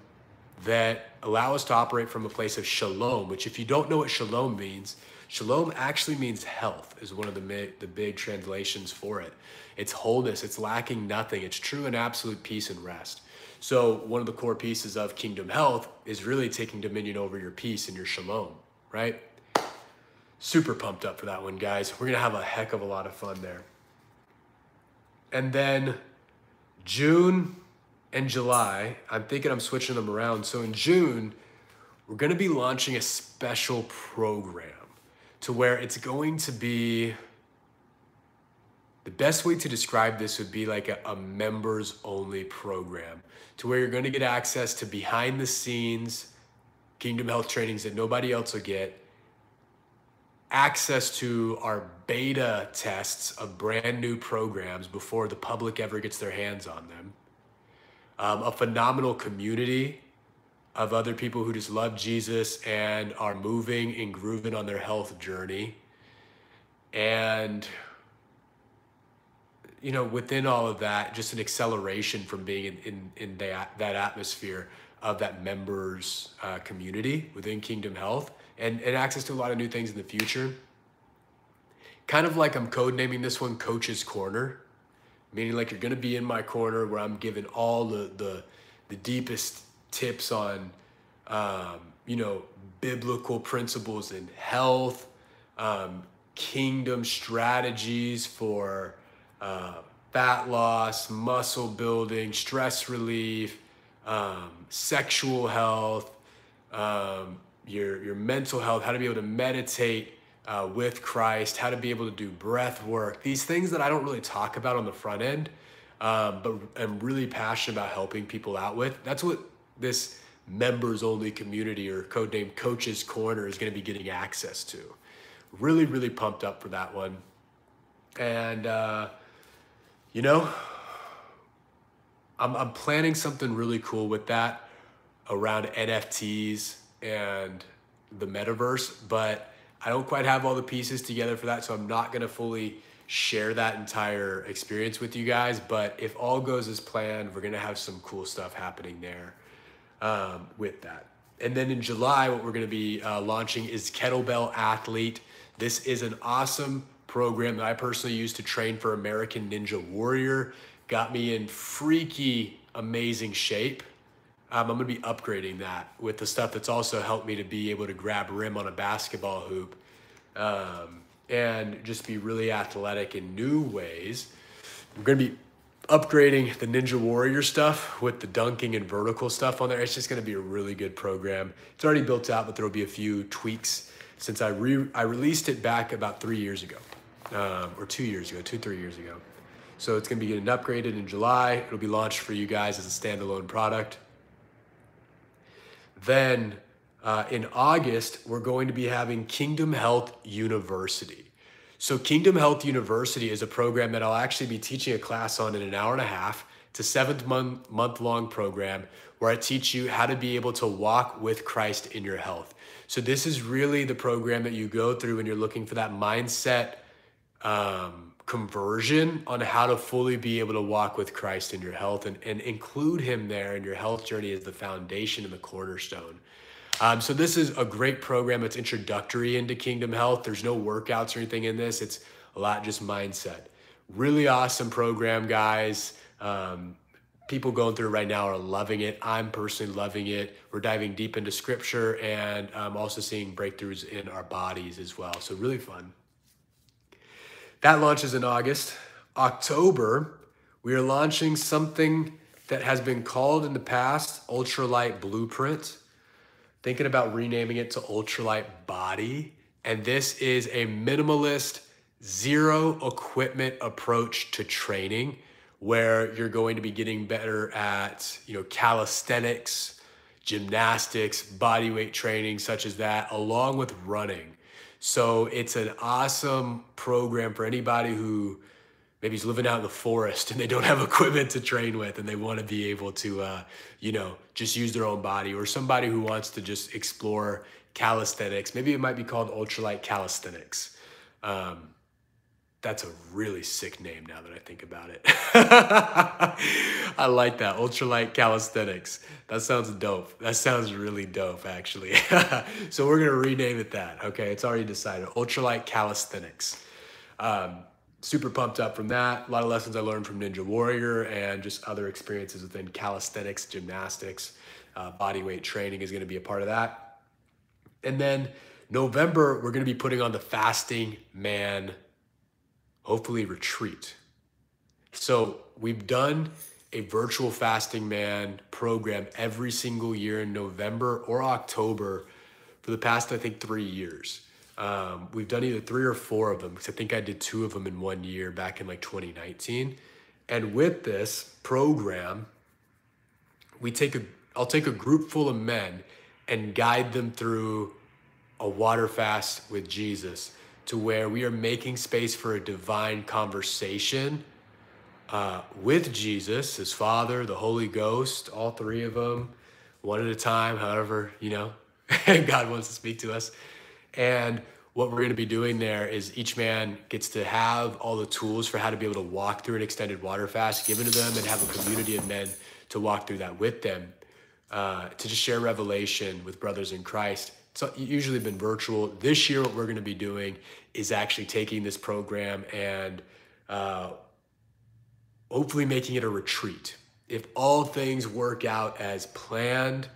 that 0.64 1.10
allow 1.24 1.56
us 1.56 1.64
to 1.66 1.74
operate 1.74 2.10
from 2.10 2.26
a 2.26 2.30
place 2.30 2.58
of 2.58 2.66
shalom, 2.66 3.30
which, 3.30 3.48
if 3.48 3.58
you 3.58 3.66
don't 3.66 3.90
know 3.90 3.98
what 3.98 4.10
shalom 4.10 4.56
means, 4.56 4.96
shalom 5.28 5.74
actually 5.76 6.16
means 6.16 6.44
health, 6.44 6.96
is 7.02 7.14
one 7.14 7.28
of 7.28 7.34
the, 7.34 7.70
the 7.80 7.88
big 7.88 8.16
translations 8.16 8.92
for 8.92 9.22
it. 9.22 9.34
It's 9.78 9.92
wholeness, 9.92 10.44
it's 10.44 10.60
lacking 10.60 11.08
nothing, 11.08 11.42
it's 11.44 11.58
true 11.58 11.86
and 11.86 11.96
absolute 11.96 12.44
peace 12.44 12.70
and 12.70 12.84
rest. 12.84 13.22
So, 13.60 13.98
one 14.06 14.20
of 14.20 14.26
the 14.26 14.34
core 14.34 14.56
pieces 14.56 14.98
of 14.98 15.16
kingdom 15.16 15.50
health 15.50 15.88
is 16.06 16.24
really 16.24 16.50
taking 16.50 16.82
dominion 16.82 17.18
over 17.18 17.38
your 17.38 17.52
peace 17.52 17.88
and 17.88 17.96
your 17.96 18.08
shalom, 18.08 18.54
right? 18.92 19.22
Super 20.40 20.74
pumped 20.74 21.06
up 21.06 21.20
for 21.20 21.28
that 21.28 21.44
one, 21.44 21.58
guys. 21.58 21.94
We're 22.00 22.08
gonna 22.08 22.18
have 22.18 22.34
a 22.34 22.44
heck 22.44 22.74
of 22.74 22.82
a 22.82 22.86
lot 22.86 23.06
of 23.06 23.14
fun 23.14 23.40
there. 23.42 23.62
And 25.32 25.54
then 25.54 25.94
June, 26.84 27.56
and 28.14 28.28
July, 28.28 28.98
I'm 29.10 29.24
thinking 29.24 29.52
I'm 29.52 29.60
switching 29.60 29.96
them 29.96 30.10
around. 30.10 30.46
So 30.46 30.62
in 30.62 30.74
June, 30.74 31.34
we're 32.08 32.16
going 32.16 32.32
to 32.32 32.38
be 32.38 32.50
launching 32.50 32.96
a 32.96 33.02
special 33.02 33.84
program 33.84 34.68
to 35.42 35.54
where 35.54 35.78
it's 35.78 35.98
going 35.98 36.38
to 36.38 36.52
be 36.52 37.14
the 39.04 39.12
best 39.12 39.46
way 39.46 39.56
to 39.56 39.68
describe 39.68 40.20
this 40.20 40.38
would 40.38 40.52
be 40.52 40.66
like 40.66 40.88
a, 40.88 41.00
a 41.06 41.16
members 41.16 42.00
only 42.04 42.44
program 42.44 43.24
to 43.58 43.68
where 43.68 43.80
you're 43.80 43.88
going 43.88 44.04
to 44.04 44.12
get 44.12 44.22
access 44.22 44.74
to 44.76 44.86
behind 44.86 45.40
the 45.40 45.48
scenes 45.48 46.28
Kingdom 47.00 47.30
Health 47.30 47.48
trainings 47.48 47.82
that 47.84 47.96
nobody 47.96 48.32
else 48.32 48.54
will 48.54 48.62
get, 48.62 49.04
access 50.52 51.18
to 51.18 51.58
our 51.62 51.90
beta 52.06 52.70
tests 52.74 53.32
of 53.32 53.58
brand 53.58 54.00
new 54.00 54.16
programs 54.16 54.86
before 54.86 55.28
the 55.28 55.36
public 55.36 55.80
ever 55.80 56.00
gets 56.00 56.20
their 56.20 56.30
hands 56.30 56.68
on 56.68 56.88
them 56.90 57.14
um, 58.20 58.44
a 58.44 58.52
phenomenal 58.52 59.14
community 59.14 60.02
of 60.76 60.94
other 60.94 61.14
people 61.14 61.44
who 61.44 61.54
just 61.54 61.70
love 61.70 61.96
Jesus 61.96 62.62
and 62.64 63.14
are 63.18 63.36
moving 63.36 63.96
and 63.96 64.14
grooving 64.14 64.56
on 64.56 64.66
their 64.66 64.78
health 64.78 65.20
journey. 65.20 65.76
And, 66.94 67.68
you 69.82 69.92
know, 69.92 70.04
within 70.04 70.46
all 70.46 70.68
of 70.68 70.80
that, 70.80 71.14
just 71.14 71.34
an 71.34 71.40
acceleration 71.40 72.24
from 72.24 72.44
being 72.44 72.66
in, 72.66 72.78
in, 72.86 73.12
in 73.18 73.38
that, 73.38 73.78
that 73.78 73.96
atmosphere 73.96 74.70
of 75.02 75.18
that 75.20 75.44
members 75.44 76.30
uh, 76.44 76.60
community 76.60 77.32
within 77.34 77.60
Kingdom 77.60 77.96
Health 77.96 78.32
and, 78.58 78.82
and 78.82 78.96
access 78.96 79.24
to 79.26 79.34
a 79.34 79.36
lot 79.36 79.52
of 79.52 79.58
new 79.58 79.68
things 79.68 79.90
in 79.90 79.98
the 79.98 80.04
future. 80.04 80.54
Kind 82.08 82.28
of 82.28 82.38
like 82.38 82.56
I'm 82.56 82.68
code 82.68 82.94
naming 82.94 83.22
this 83.22 83.42
one 83.42 83.58
Coach's 83.58 84.04
Corner 84.04 84.62
meaning 85.34 85.54
like 85.54 85.72
you're 85.72 85.80
going 85.80 85.96
to 85.96 86.00
be 86.00 86.16
in 86.16 86.24
my 86.24 86.42
corner 86.42 86.86
where 86.86 87.00
I'm 87.00 87.18
giving 87.18 87.46
all 87.48 87.86
the 87.86 88.12
the, 88.18 88.44
the 88.90 88.96
deepest 88.98 89.62
tips 89.92 90.32
on 90.32 90.72
um, 91.28 91.80
you 92.06 92.16
know 92.16 92.44
biblical 92.82 93.40
principles 93.40 94.12
in 94.12 94.28
health, 94.36 95.08
um, 95.58 96.04
kingdom 96.36 97.06
strategies 97.06 98.26
for 98.26 98.96
uh, 99.40 99.76
fat 100.12 100.50
loss, 100.50 101.10
muscle 101.10 101.68
building, 101.68 102.34
stress 102.34 102.90
relief, 102.90 103.58
um, 104.06 104.50
sexual 104.70 105.48
health, 105.48 106.12
um, 106.74 107.38
your 107.68 108.04
your 108.04 108.16
mental 108.16 108.60
health, 108.60 108.84
how 108.84 108.92
to 108.92 109.00
be 109.00 109.06
able 109.06 109.16
to 109.16 109.22
meditate 109.22 110.18
uh, 110.48 110.68
with 110.74 111.02
Christ, 111.02 111.58
how 111.58 111.70
to 111.70 111.78
be 111.78 111.90
able 111.90 112.10
to 112.10 112.16
do 112.16 112.30
breath 112.30 112.86
work, 112.86 113.24
these 113.24 113.44
things 113.44 113.72
that 113.72 113.82
I 113.82 113.90
don't 113.90 114.04
really 114.04 114.22
talk 114.22 114.58
about 114.58 114.76
on 114.76 114.86
the 114.86 114.94
front 114.94 115.22
end, 115.22 115.50
um, 116.00 116.42
but 116.42 116.56
I'm 116.76 117.00
really 117.00 117.28
passionate 117.28 117.78
about 117.78 117.92
helping 117.92 118.26
people 118.26 118.58
out 118.58 118.76
with. 118.76 119.04
That's 119.04 119.24
what 119.24 119.40
this 119.80 120.20
members 120.48 121.04
only 121.04 121.32
community 121.32 121.90
or 121.90 122.04
codename 122.04 122.56
Coaches 122.56 123.04
Corner 123.04 123.48
is 123.48 123.58
going 123.58 123.72
to 123.72 123.76
be 123.76 123.82
getting 123.82 124.10
access 124.10 124.64
to. 124.66 124.80
Really, 125.60 125.86
really 125.86 126.10
pumped 126.10 126.44
up 126.44 126.62
for 126.62 126.70
that 126.70 126.94
one. 126.94 127.18
And, 128.20 128.66
uh, 128.66 129.10
you 130.12 130.22
know, 130.22 130.50
I'm, 132.40 132.56
I'm 132.56 132.74
planning 132.74 133.16
something 133.16 133.54
really 133.54 133.80
cool 133.80 134.08
with 134.08 134.28
that 134.28 134.68
around 135.30 135.68
NFTs 135.68 136.78
and 137.02 137.64
the 138.18 138.28
metaverse, 138.28 138.94
but 139.08 139.54
I 139.84 139.90
don't 139.90 140.08
quite 140.08 140.26
have 140.26 140.46
all 140.46 140.56
the 140.56 140.64
pieces 140.64 141.02
together 141.02 141.36
for 141.36 141.48
that, 141.48 141.64
so 141.64 141.74
I'm 141.74 141.88
not 141.88 142.12
gonna 142.12 142.28
fully 142.28 142.78
share 143.08 143.54
that 143.56 143.76
entire 143.76 144.46
experience 144.46 145.00
with 145.00 145.16
you 145.16 145.26
guys. 145.26 145.60
But 145.60 145.96
if 145.98 146.16
all 146.16 146.40
goes 146.40 146.68
as 146.68 146.80
planned, 146.80 147.34
we're 147.34 147.42
gonna 147.42 147.58
have 147.58 147.78
some 147.78 148.00
cool 148.02 148.26
stuff 148.26 148.54
happening 148.54 149.02
there 149.02 149.34
um, 150.02 150.48
with 150.58 150.82
that. 150.82 151.08
and 151.44 151.56
then 151.56 151.72
in 151.72 151.82
July, 151.82 152.30
what 152.30 152.44
we're 152.44 152.52
to 152.54 152.68
be 152.68 153.02
uh, 153.02 153.20
launching 153.20 153.66
is 153.66 153.90
Kettlebell 153.90 154.54
Athlete. 154.56 155.22
This 155.58 155.86
is 155.86 156.04
an 156.04 156.16
awesome 156.22 156.86
program 157.08 157.58
that 157.58 157.66
I 157.66 157.74
personally 157.74 158.16
used 158.16 158.36
to 158.38 158.44
train 158.44 158.78
for 158.78 158.94
American 158.94 159.50
Ninja 159.50 159.84
Warrior. 159.90 160.54
Got 160.88 161.12
me 161.12 161.36
in 161.36 161.48
freaky, 161.48 162.60
amazing 162.76 163.34
shape. 163.34 163.84
Um, 164.52 164.70
I'm 164.70 164.78
going 164.78 164.80
to 164.80 164.96
be 164.96 165.02
upgrading 165.02 165.60
that 165.60 165.94
with 166.00 166.18
the 166.18 166.26
stuff 166.26 166.52
that's 166.52 166.68
also 166.68 167.02
helped 167.02 167.26
me 167.26 167.36
to 167.38 167.44
be 167.44 167.72
able 167.72 167.88
to 167.88 167.94
grab 167.94 168.30
rim 168.30 168.58
on 168.58 168.68
a 168.68 168.72
basketball 168.72 169.42
hoop 169.42 169.76
um, 170.36 171.02
and 171.30 171.82
just 171.86 172.06
be 172.06 172.18
really 172.18 172.52
athletic 172.52 173.16
in 173.16 173.34
new 173.34 173.62
ways. 173.62 174.28
I'm 174.98 175.04
going 175.04 175.18
to 175.18 175.30
be 175.30 175.38
upgrading 175.88 176.58
the 176.58 176.68
Ninja 176.68 177.00
Warrior 177.00 177.42
stuff 177.42 178.02
with 178.02 178.20
the 178.20 178.28
dunking 178.28 178.76
and 178.76 178.86
vertical 178.86 179.30
stuff 179.30 179.62
on 179.62 179.70
there. 179.70 179.80
It's 179.80 179.96
just 179.96 180.10
going 180.10 180.22
to 180.22 180.26
be 180.26 180.34
a 180.34 180.40
really 180.40 180.76
good 180.76 180.96
program. 180.96 181.54
It's 181.76 181.86
already 181.86 182.02
built 182.02 182.30
out, 182.30 182.46
but 182.46 182.56
there 182.56 182.66
will 182.66 182.72
be 182.72 182.84
a 182.84 182.88
few 182.88 183.24
tweaks 183.24 183.90
since 184.18 184.42
I 184.42 184.50
re- 184.50 184.88
I 184.94 185.02
released 185.02 185.50
it 185.50 185.64
back 185.64 185.94
about 185.94 186.20
three 186.20 186.38
years 186.38 186.62
ago, 186.62 186.78
um, 187.32 187.72
or 187.80 187.86
two 187.86 188.04
years 188.04 188.32
ago, 188.32 188.42
two 188.42 188.58
three 188.58 188.78
years 188.78 188.98
ago. 188.98 189.16
So 189.80 189.98
it's 189.98 190.08
going 190.08 190.20
to 190.20 190.26
be 190.26 190.32
getting 190.32 190.46
upgraded 190.46 190.98
in 190.98 191.08
July. 191.08 191.54
It'll 191.54 191.80
be 191.80 191.88
launched 191.88 192.20
for 192.20 192.34
you 192.34 192.46
guys 192.46 192.78
as 192.78 192.86
a 192.86 192.90
standalone 192.90 193.48
product. 193.48 193.98
Then 196.06 196.56
uh, 197.04 197.26
in 197.30 197.48
August, 197.54 198.20
we're 198.28 198.40
going 198.40 198.68
to 198.68 198.74
be 198.74 198.86
having 198.86 199.26
Kingdom 199.26 199.74
Health 199.74 200.16
University. 200.24 201.26
So, 201.78 201.98
Kingdom 201.98 202.36
Health 202.36 202.64
University 202.64 203.32
is 203.32 203.42
a 203.42 203.48
program 203.48 203.92
that 203.94 204.04
I'll 204.04 204.14
actually 204.14 204.48
be 204.48 204.60
teaching 204.60 204.94
a 204.94 205.00
class 205.00 205.40
on 205.40 205.56
in 205.56 205.64
an 205.64 205.74
hour 205.74 205.94
and 205.94 206.02
a 206.02 206.06
half. 206.06 206.46
It's 206.70 206.80
a 206.80 206.84
seventh 206.84 207.26
month, 207.26 207.72
month 207.72 208.00
long 208.00 208.28
program 208.28 208.88
where 209.18 209.32
I 209.32 209.36
teach 209.36 209.74
you 209.74 209.90
how 209.90 210.06
to 210.06 210.16
be 210.16 210.36
able 210.36 210.54
to 210.54 210.68
walk 210.68 211.20
with 211.22 211.44
Christ 211.44 211.88
in 211.88 212.04
your 212.04 212.18
health. 212.18 212.54
So, 212.86 213.02
this 213.02 213.26
is 213.26 213.42
really 213.42 213.84
the 213.84 213.96
program 213.96 214.44
that 214.44 214.54
you 214.54 214.68
go 214.68 214.94
through 214.94 215.18
when 215.18 215.26
you're 215.26 215.36
looking 215.36 215.66
for 215.66 215.76
that 215.76 215.92
mindset 215.92 216.76
um, 217.42 218.11
conversion 218.32 219.22
on 219.28 219.42
how 219.42 219.68
to 219.68 219.76
fully 219.76 220.16
be 220.16 220.40
able 220.40 220.54
to 220.54 220.62
walk 220.62 220.98
with 220.98 221.14
Christ 221.14 221.54
in 221.54 221.62
your 221.62 221.74
health 221.74 222.06
and, 222.06 222.18
and 222.24 222.40
include 222.40 223.02
Him 223.02 223.28
there 223.28 223.58
in 223.58 223.64
your 223.66 223.76
health 223.76 224.06
journey 224.06 224.32
as 224.32 224.46
the 224.46 224.54
foundation 224.54 225.26
and 225.26 225.34
the 225.34 225.38
cornerstone. 225.38 226.18
Um, 226.80 227.02
so 227.02 227.14
this 227.14 227.36
is 227.36 227.58
a 227.58 227.66
great 227.66 228.00
program. 228.00 228.46
It's 228.46 228.56
introductory 228.56 229.36
into 229.36 229.54
Kingdom 229.54 229.92
Health. 229.92 230.24
There's 230.24 230.46
no 230.46 230.58
workouts 230.58 231.14
or 231.14 231.20
anything 231.20 231.44
in 231.44 231.58
this. 231.58 231.82
It's 231.82 232.00
a 232.38 232.40
lot 232.40 232.64
just 232.64 232.82
mindset. 232.82 233.48
Really 233.90 234.30
awesome 234.30 234.70
program, 234.70 235.28
guys. 235.28 235.98
Um, 236.22 236.78
people 237.28 237.52
going 237.52 237.76
through 237.76 237.90
right 237.90 238.08
now 238.08 238.30
are 238.30 238.38
loving 238.38 238.80
it. 238.80 238.98
I'm 239.02 239.30
personally 239.30 239.74
loving 239.74 240.08
it. 240.08 240.38
We're 240.54 240.62
diving 240.62 240.96
deep 240.96 241.18
into 241.18 241.32
scripture 241.32 241.98
and 241.98 242.48
um, 242.56 242.78
also 242.78 243.02
seeing 243.02 243.36
breakthroughs 243.36 243.90
in 243.90 244.08
our 244.08 244.24
bodies 244.24 244.80
as 244.80 244.98
well. 244.98 245.20
So 245.20 245.36
really 245.36 245.58
fun. 245.58 245.92
That 247.62 247.80
launches 247.80 248.16
in 248.16 248.24
August. 248.24 248.74
October, 249.16 250.20
we 250.64 250.74
are 250.74 250.82
launching 250.82 251.36
something 251.36 252.18
that 252.48 252.64
has 252.64 252.82
been 252.82 253.04
called 253.04 253.46
in 253.46 253.54
the 253.54 253.60
past 253.60 254.28
Ultralight 254.28 255.00
Blueprint 255.00 255.78
thinking 256.64 256.88
about 256.88 257.14
renaming 257.14 257.58
it 257.58 257.72
to 257.72 257.80
Ultralight 257.82 258.46
Body. 258.66 259.34
And 259.64 259.84
this 259.86 260.18
is 260.18 260.48
a 260.48 260.66
minimalist, 260.66 261.62
zero 262.04 262.80
equipment 262.86 263.56
approach 263.62 264.32
to 264.32 264.44
training 264.44 265.18
where 265.60 266.12
you're 266.16 266.30
going 266.30 266.56
to 266.56 266.64
be 266.64 266.72
getting 266.72 267.06
better 267.06 267.52
at, 267.52 268.20
you 268.26 268.34
know, 268.34 268.44
calisthenics, 268.44 269.80
gymnastics, 270.24 271.22
body 271.22 271.70
weight 271.70 271.94
training, 271.94 272.40
such 272.40 272.66
as 272.66 272.78
that, 272.78 273.12
along 273.12 273.58
with 273.58 273.72
running. 273.86 274.36
So 274.84 275.28
it's 275.28 275.56
an 275.56 275.74
awesome 275.80 276.64
program 276.76 277.36
for 277.36 277.46
anybody 277.46 277.94
who 277.94 278.40
maybe 279.04 279.16
is 279.16 279.24
living 279.24 279.46
out 279.46 279.58
in 279.58 279.62
the 279.62 279.70
forest 279.70 280.32
and 280.32 280.40
they 280.40 280.48
don't 280.48 280.64
have 280.66 280.82
equipment 280.90 281.30
to 281.32 281.40
train 281.40 281.78
with 281.78 282.00
and 282.00 282.10
they 282.10 282.16
want 282.16 282.40
to 282.40 282.46
be 282.46 282.66
able 282.72 282.92
to 282.94 283.22
uh, 283.22 283.44
you 283.80 283.92
know 283.92 284.16
just 284.34 284.56
use 284.56 284.74
their 284.74 284.86
own 284.86 285.00
body 285.04 285.36
or 285.36 285.46
somebody 285.46 285.88
who 285.88 286.02
wants 286.02 286.32
to 286.32 286.42
just 286.42 286.74
explore 286.74 287.44
calisthenics. 287.76 288.56
Maybe 288.56 288.74
it 288.74 288.80
might 288.80 288.96
be 288.96 289.04
called 289.04 289.30
ultralight 289.30 289.84
calisthenics. 289.84 290.76
Um, 291.22 291.71
that's 292.62 292.84
a 292.84 292.88
really 293.12 293.42
sick 293.42 293.80
name 293.80 294.06
now 294.08 294.22
that 294.22 294.32
I 294.32 294.38
think 294.38 294.62
about 294.62 294.92
it. 294.92 295.02
I 295.34 297.08
like 297.08 297.40
that. 297.40 297.56
Ultralight 297.56 298.14
calisthenics. 298.14 299.00
That 299.30 299.42
sounds 299.42 299.72
dope. 299.72 300.20
That 300.20 300.36
sounds 300.36 300.72
really 300.74 301.08
dope, 301.08 301.48
actually. 301.48 301.96
so 302.70 302.86
we're 302.86 303.00
going 303.00 303.10
to 303.10 303.30
rename 303.30 303.60
it 303.60 303.72
that. 303.72 304.04
Okay. 304.04 304.32
It's 304.32 304.46
already 304.46 304.64
decided. 304.64 305.08
Ultralight 305.10 305.66
calisthenics. 305.66 306.64
Um, 307.20 307.64
super 308.02 308.30
pumped 308.30 308.60
up 308.60 308.76
from 308.76 308.90
that. 308.90 309.28
A 309.28 309.32
lot 309.32 309.42
of 309.42 309.50
lessons 309.50 309.76
I 309.76 309.80
learned 309.80 310.06
from 310.06 310.20
Ninja 310.20 310.46
Warrior 310.46 311.04
and 311.04 311.42
just 311.42 311.64
other 311.64 311.88
experiences 311.88 312.44
within 312.44 312.68
calisthenics, 312.68 313.46
gymnastics, 313.46 314.34
uh, 314.76 314.92
body 314.92 315.24
weight 315.24 315.44
training 315.44 315.82
is 315.82 315.90
going 315.92 316.02
to 316.02 316.08
be 316.08 316.18
a 316.18 316.22
part 316.22 316.42
of 316.42 316.48
that. 316.48 317.00
And 317.84 318.00
then 318.00 318.30
November, 318.70 319.42
we're 319.42 319.52
going 319.52 319.66
to 319.66 319.72
be 319.72 319.78
putting 319.78 320.02
on 320.02 320.12
the 320.12 320.20
Fasting 320.20 320.98
Man, 321.14 321.74
hopefully, 322.84 323.26
retreat. 323.26 323.96
So 324.94 325.40
we've 325.60 325.88
done 325.88 326.30
a 326.74 326.82
virtual 326.82 327.32
Fasting 327.32 327.88
Man 327.88 328.40
program 328.50 329.08
every 329.18 329.52
single 329.52 329.96
year 329.96 330.22
in 330.22 330.34
November 330.34 331.00
or 331.00 331.24
October 331.24 332.06
for 332.62 332.72
the 332.72 332.78
past, 332.78 333.12
I 333.12 333.18
think, 333.18 333.40
three 333.40 333.64
years. 333.64 334.22
Um, 334.58 335.08
we've 335.14 335.28
done 335.28 335.44
either 335.44 335.60
three 335.60 335.84
or 335.84 335.94
four 335.94 336.32
of 336.32 336.42
them 336.42 336.52
because 336.52 336.70
I 336.70 336.72
think 336.72 336.94
I 336.94 337.02
did 337.02 337.20
two 337.20 337.44
of 337.44 337.54
them 337.54 337.68
in 337.68 337.80
one 337.80 338.04
year 338.04 338.32
back 338.32 338.62
in 338.62 338.68
like 338.68 338.82
2019. 338.82 339.78
And 340.30 340.54
with 340.54 340.84
this 340.84 341.36
program, 341.44 342.28
we 343.60 343.72
take 343.72 343.96
a 343.96 344.02
I'll 344.36 344.46
take 344.46 344.68
a 344.68 344.72
group 344.72 345.10
full 345.10 345.28
of 345.28 345.36
men 345.36 345.84
and 346.28 346.56
guide 346.56 346.94
them 346.94 347.12
through 347.12 347.74
a 348.40 348.48
water 348.48 348.88
fast 348.88 349.50
with 349.52 349.68
Jesus 349.68 350.32
to 350.72 350.78
where 350.78 351.10
we 351.10 351.26
are 351.26 351.32
making 351.32 351.76
space 351.76 352.16
for 352.16 352.36
a 352.36 352.40
divine 352.40 353.04
conversation 353.04 354.24
uh, 355.10 355.42
with 355.62 355.92
Jesus, 355.92 356.56
his 356.56 356.72
Father, 356.72 357.26
the 357.26 357.36
Holy 357.36 357.68
Ghost, 357.68 358.30
all 358.30 358.52
three 358.52 358.86
of 358.86 358.94
them, 358.94 359.32
one 359.82 360.00
at 360.00 360.08
a 360.08 360.16
time, 360.16 360.56
however, 360.56 361.12
you 361.20 361.30
know, 361.30 361.52
God 362.06 362.50
wants 362.50 362.70
to 362.70 362.74
speak 362.74 363.00
to 363.00 363.12
us. 363.12 363.32
And 363.96 364.42
what 364.72 364.90
we're 364.92 365.00
going 365.00 365.10
to 365.10 365.14
be 365.14 365.26
doing 365.26 365.60
there 365.60 365.90
is 365.90 366.18
each 366.18 366.38
man 366.38 366.78
gets 366.88 367.10
to 367.10 367.26
have 367.26 367.76
all 367.76 367.98
the 367.98 368.06
tools 368.06 368.48
for 368.48 368.58
how 368.58 368.70
to 368.70 368.78
be 368.78 368.86
able 368.86 369.04
to 369.04 369.10
walk 369.10 369.44
through 369.44 369.58
an 369.58 369.62
extended 369.62 370.02
water 370.02 370.26
fast 370.26 370.66
given 370.66 370.86
to 370.86 370.92
them 370.92 371.12
and 371.18 371.26
have 371.26 371.44
a 371.50 371.60
community 371.60 371.98
of 371.98 372.08
men 372.08 372.30
to 372.70 372.80
walk 372.80 373.08
through 373.08 373.18
that 373.18 373.38
with 373.42 373.62
them 373.62 373.92
uh, 374.52 374.88
to 374.88 375.10
just 375.10 375.22
share 375.22 375.42
revelation 375.42 376.24
with 376.24 376.40
brothers 376.40 376.72
in 376.72 376.82
Christ. 376.82 377.34
It's 377.52 377.64
usually 377.78 378.20
been 378.20 378.38
virtual. 378.38 378.88
This 378.88 379.30
year, 379.30 379.42
what 379.42 379.54
we're 379.56 379.66
going 379.66 379.76
to 379.76 379.82
be 379.82 379.94
doing 379.94 380.38
is 380.74 380.92
actually 380.92 381.26
taking 381.26 381.64
this 381.64 381.78
program 381.78 382.46
and 382.54 383.02
uh, 383.50 383.92
hopefully 385.30 385.66
making 385.66 385.96
it 385.96 386.04
a 386.04 386.10
retreat. 386.10 386.78
If 387.10 387.26
all 387.36 387.66
things 387.66 388.08
work 388.08 388.46
out 388.46 388.80
as 388.80 389.06
planned, 389.08 389.88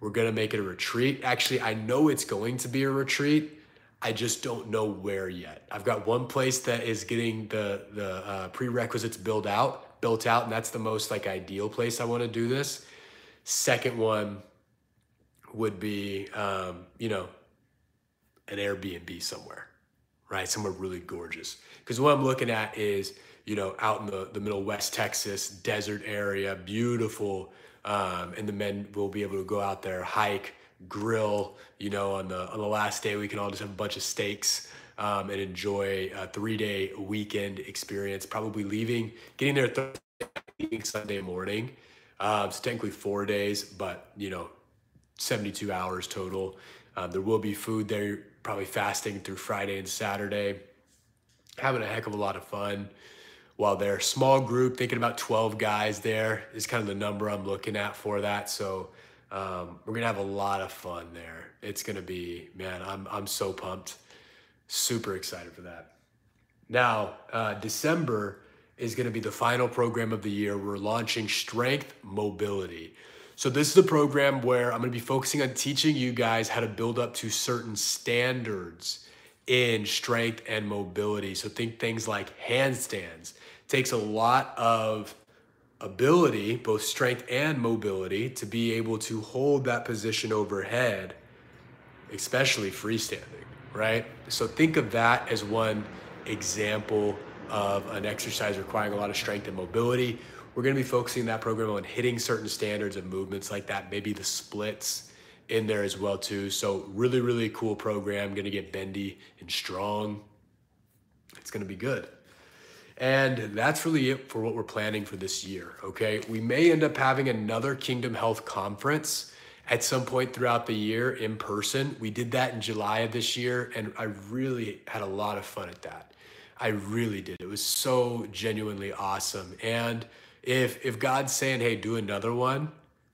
we're 0.00 0.10
going 0.10 0.26
to 0.26 0.32
make 0.32 0.52
it 0.52 0.60
a 0.60 0.62
retreat. 0.62 1.20
Actually, 1.24 1.62
I 1.62 1.74
know 1.74 2.08
it's 2.08 2.24
going 2.24 2.58
to 2.58 2.68
be 2.68 2.82
a 2.82 2.90
retreat 2.90 3.58
I 4.04 4.12
just 4.12 4.42
don't 4.42 4.68
know 4.68 4.84
where 4.84 5.28
yet. 5.28 5.62
I've 5.70 5.84
got 5.84 6.08
one 6.08 6.26
place 6.26 6.58
that 6.62 6.82
is 6.82 7.04
getting 7.04 7.46
the 7.46 7.82
the 7.92 8.26
uh, 8.26 8.48
prerequisites 8.48 9.16
built 9.16 9.46
out, 9.46 10.00
built 10.00 10.26
out, 10.26 10.42
and 10.42 10.52
that's 10.52 10.70
the 10.70 10.80
most 10.80 11.12
like 11.12 11.28
ideal 11.28 11.68
place 11.68 12.00
I 12.00 12.04
want 12.04 12.22
to 12.22 12.28
do 12.28 12.48
this. 12.48 12.84
Second 13.44 13.96
one 13.96 14.42
would 15.54 15.78
be, 15.80 16.28
um, 16.30 16.86
you 16.98 17.08
know, 17.08 17.28
an 18.48 18.58
Airbnb 18.58 19.22
somewhere, 19.22 19.68
right? 20.30 20.48
Somewhere 20.48 20.72
really 20.72 21.00
gorgeous. 21.00 21.58
Because 21.78 22.00
what 22.00 22.14
I'm 22.14 22.24
looking 22.24 22.50
at 22.50 22.76
is, 22.76 23.14
you 23.44 23.56
know, 23.56 23.74
out 23.78 24.00
in 24.00 24.06
the, 24.06 24.28
the 24.32 24.40
middle 24.40 24.62
West 24.62 24.94
Texas 24.94 25.48
desert 25.48 26.02
area, 26.04 26.54
beautiful. 26.54 27.52
Um, 27.84 28.34
and 28.36 28.48
the 28.48 28.52
men 28.52 28.88
will 28.94 29.08
be 29.08 29.22
able 29.22 29.38
to 29.38 29.44
go 29.44 29.60
out 29.60 29.82
there, 29.82 30.02
hike, 30.02 30.54
grill. 30.88 31.56
You 31.78 31.90
know, 31.90 32.14
on 32.14 32.28
the 32.28 32.48
on 32.50 32.58
the 32.58 32.66
last 32.66 33.02
day, 33.02 33.16
we 33.16 33.28
can 33.28 33.38
all 33.38 33.50
just 33.50 33.60
have 33.60 33.70
a 33.70 33.74
bunch 33.74 33.96
of 33.96 34.02
steaks 34.02 34.68
um, 34.98 35.30
and 35.30 35.40
enjoy 35.40 36.10
a 36.16 36.26
three 36.28 36.56
day 36.56 36.92
weekend 36.96 37.58
experience. 37.58 38.24
Probably 38.24 38.64
leaving, 38.64 39.12
getting 39.36 39.54
there 39.54 39.68
Thursday, 39.68 40.80
Sunday 40.84 41.20
morning. 41.20 41.70
Uh, 42.20 42.48
so 42.50 42.62
technically 42.62 42.90
four 42.90 43.26
days, 43.26 43.64
but 43.64 44.12
you 44.16 44.30
know, 44.30 44.48
72 45.18 45.70
hours 45.72 46.06
total. 46.06 46.56
Um, 46.96 47.10
there 47.10 47.20
will 47.20 47.38
be 47.38 47.54
food 47.54 47.88
there. 47.88 48.24
Probably 48.42 48.64
fasting 48.64 49.20
through 49.20 49.36
Friday 49.36 49.78
and 49.78 49.88
Saturday. 49.88 50.60
Having 51.58 51.82
a 51.82 51.86
heck 51.86 52.06
of 52.06 52.14
a 52.14 52.16
lot 52.16 52.36
of 52.36 52.44
fun 52.44 52.88
while 53.56 53.76
they're 53.76 54.00
small 54.00 54.40
group 54.40 54.76
thinking 54.78 54.96
about 54.96 55.18
12 55.18 55.58
guys 55.58 56.00
there 56.00 56.44
is 56.54 56.66
kind 56.66 56.80
of 56.80 56.86
the 56.88 56.94
number 56.94 57.28
i'm 57.28 57.44
looking 57.44 57.76
at 57.76 57.94
for 57.94 58.22
that 58.22 58.48
so 58.48 58.88
Um, 59.30 59.78
we're 59.86 59.94
gonna 59.94 60.06
have 60.06 60.18
a 60.18 60.22
lot 60.22 60.60
of 60.60 60.70
fun 60.70 61.06
there. 61.14 61.52
It's 61.62 61.82
gonna 61.82 62.02
be, 62.02 62.50
man, 62.54 62.82
I'm 62.82 63.08
I'm 63.10 63.26
so 63.26 63.52
pumped, 63.52 63.96
super 64.68 65.16
excited 65.16 65.52
for 65.52 65.62
that. 65.62 65.92
Now, 66.68 67.14
uh, 67.32 67.54
December 67.54 68.40
is 68.76 68.94
gonna 68.94 69.10
be 69.10 69.20
the 69.20 69.32
final 69.32 69.68
program 69.68 70.12
of 70.12 70.20
the 70.22 70.30
year. 70.30 70.58
We're 70.58 70.76
launching 70.76 71.28
Strength 71.28 71.94
Mobility. 72.02 72.94
So 73.36 73.50
this 73.50 73.70
is 73.70 73.76
a 73.76 73.82
program 73.82 74.42
where 74.42 74.72
I'm 74.72 74.80
gonna 74.80 74.92
be 74.92 74.98
focusing 74.98 75.42
on 75.42 75.54
teaching 75.54 75.96
you 75.96 76.12
guys 76.12 76.48
how 76.48 76.60
to 76.60 76.66
build 76.66 76.98
up 76.98 77.14
to 77.14 77.30
certain 77.30 77.76
standards 77.76 79.06
in 79.46 79.84
strength 79.86 80.42
and 80.48 80.66
mobility. 80.66 81.34
So 81.34 81.48
think 81.48 81.78
things 81.78 82.06
like 82.06 82.38
handstands. 82.38 83.32
It 83.32 83.68
takes 83.68 83.92
a 83.92 83.96
lot 83.96 84.54
of 84.56 85.14
ability, 85.80 86.56
both 86.56 86.82
strength 86.82 87.24
and 87.28 87.58
mobility, 87.58 88.30
to 88.30 88.46
be 88.46 88.72
able 88.74 88.98
to 88.98 89.20
hold 89.20 89.64
that 89.64 89.84
position 89.84 90.32
overhead, 90.32 91.14
especially 92.12 92.70
freestanding, 92.70 93.46
right? 93.72 94.06
So 94.28 94.46
think 94.46 94.76
of 94.76 94.92
that 94.92 95.28
as 95.28 95.42
one 95.42 95.84
example 96.26 97.18
of 97.50 97.86
an 97.90 98.06
exercise 98.06 98.56
requiring 98.56 98.92
a 98.92 98.96
lot 98.96 99.10
of 99.10 99.16
strength 99.16 99.48
and 99.48 99.56
mobility. 99.56 100.18
We're 100.54 100.62
gonna 100.62 100.74
be 100.74 100.82
focusing 100.82 101.24
that 101.26 101.40
program 101.40 101.70
on 101.70 101.84
hitting 101.84 102.18
certain 102.18 102.48
standards 102.48 102.96
of 102.96 103.06
movements 103.06 103.50
like 103.50 103.66
that, 103.68 103.90
maybe 103.90 104.12
the 104.12 104.24
splits 104.24 105.10
in 105.48 105.66
there 105.66 105.82
as 105.82 105.98
well 105.98 106.18
too. 106.18 106.50
So 106.50 106.84
really, 106.88 107.20
really 107.20 107.48
cool 107.50 107.74
program, 107.74 108.34
gonna 108.34 108.50
get 108.50 108.72
bendy 108.72 109.18
and 109.40 109.50
strong. 109.50 110.22
It's 111.38 111.50
gonna 111.50 111.64
be 111.64 111.76
good. 111.76 112.06
And 112.98 113.56
that's 113.56 113.86
really 113.86 114.10
it 114.10 114.28
for 114.28 114.42
what 114.42 114.54
we're 114.54 114.62
planning 114.62 115.04
for 115.04 115.16
this 115.16 115.44
year, 115.44 115.76
okay? 115.82 116.20
We 116.28 116.40
may 116.40 116.70
end 116.70 116.84
up 116.84 116.96
having 116.96 117.28
another 117.28 117.74
Kingdom 117.74 118.14
Health 118.14 118.44
conference 118.44 119.32
at 119.68 119.82
some 119.82 120.04
point 120.04 120.34
throughout 120.34 120.66
the 120.66 120.74
year 120.74 121.12
in 121.12 121.36
person. 121.36 121.96
We 121.98 122.10
did 122.10 122.32
that 122.32 122.52
in 122.52 122.60
July 122.60 123.00
of 123.00 123.12
this 123.12 123.36
year, 123.36 123.72
and 123.74 123.92
I 123.96 124.04
really 124.30 124.82
had 124.86 125.02
a 125.02 125.06
lot 125.06 125.38
of 125.38 125.46
fun 125.46 125.68
at 125.70 125.82
that. 125.82 126.12
I 126.60 126.68
really 126.68 127.22
did. 127.22 127.40
It 127.40 127.48
was 127.48 127.62
so 127.62 128.26
genuinely 128.30 128.92
awesome. 128.92 129.56
And 129.62 130.06
if 130.42 130.84
if 130.84 130.98
God's 130.98 131.32
saying, 131.32 131.60
"Hey, 131.60 131.76
do 131.76 131.96
another 131.96 132.32
one," 132.32 132.72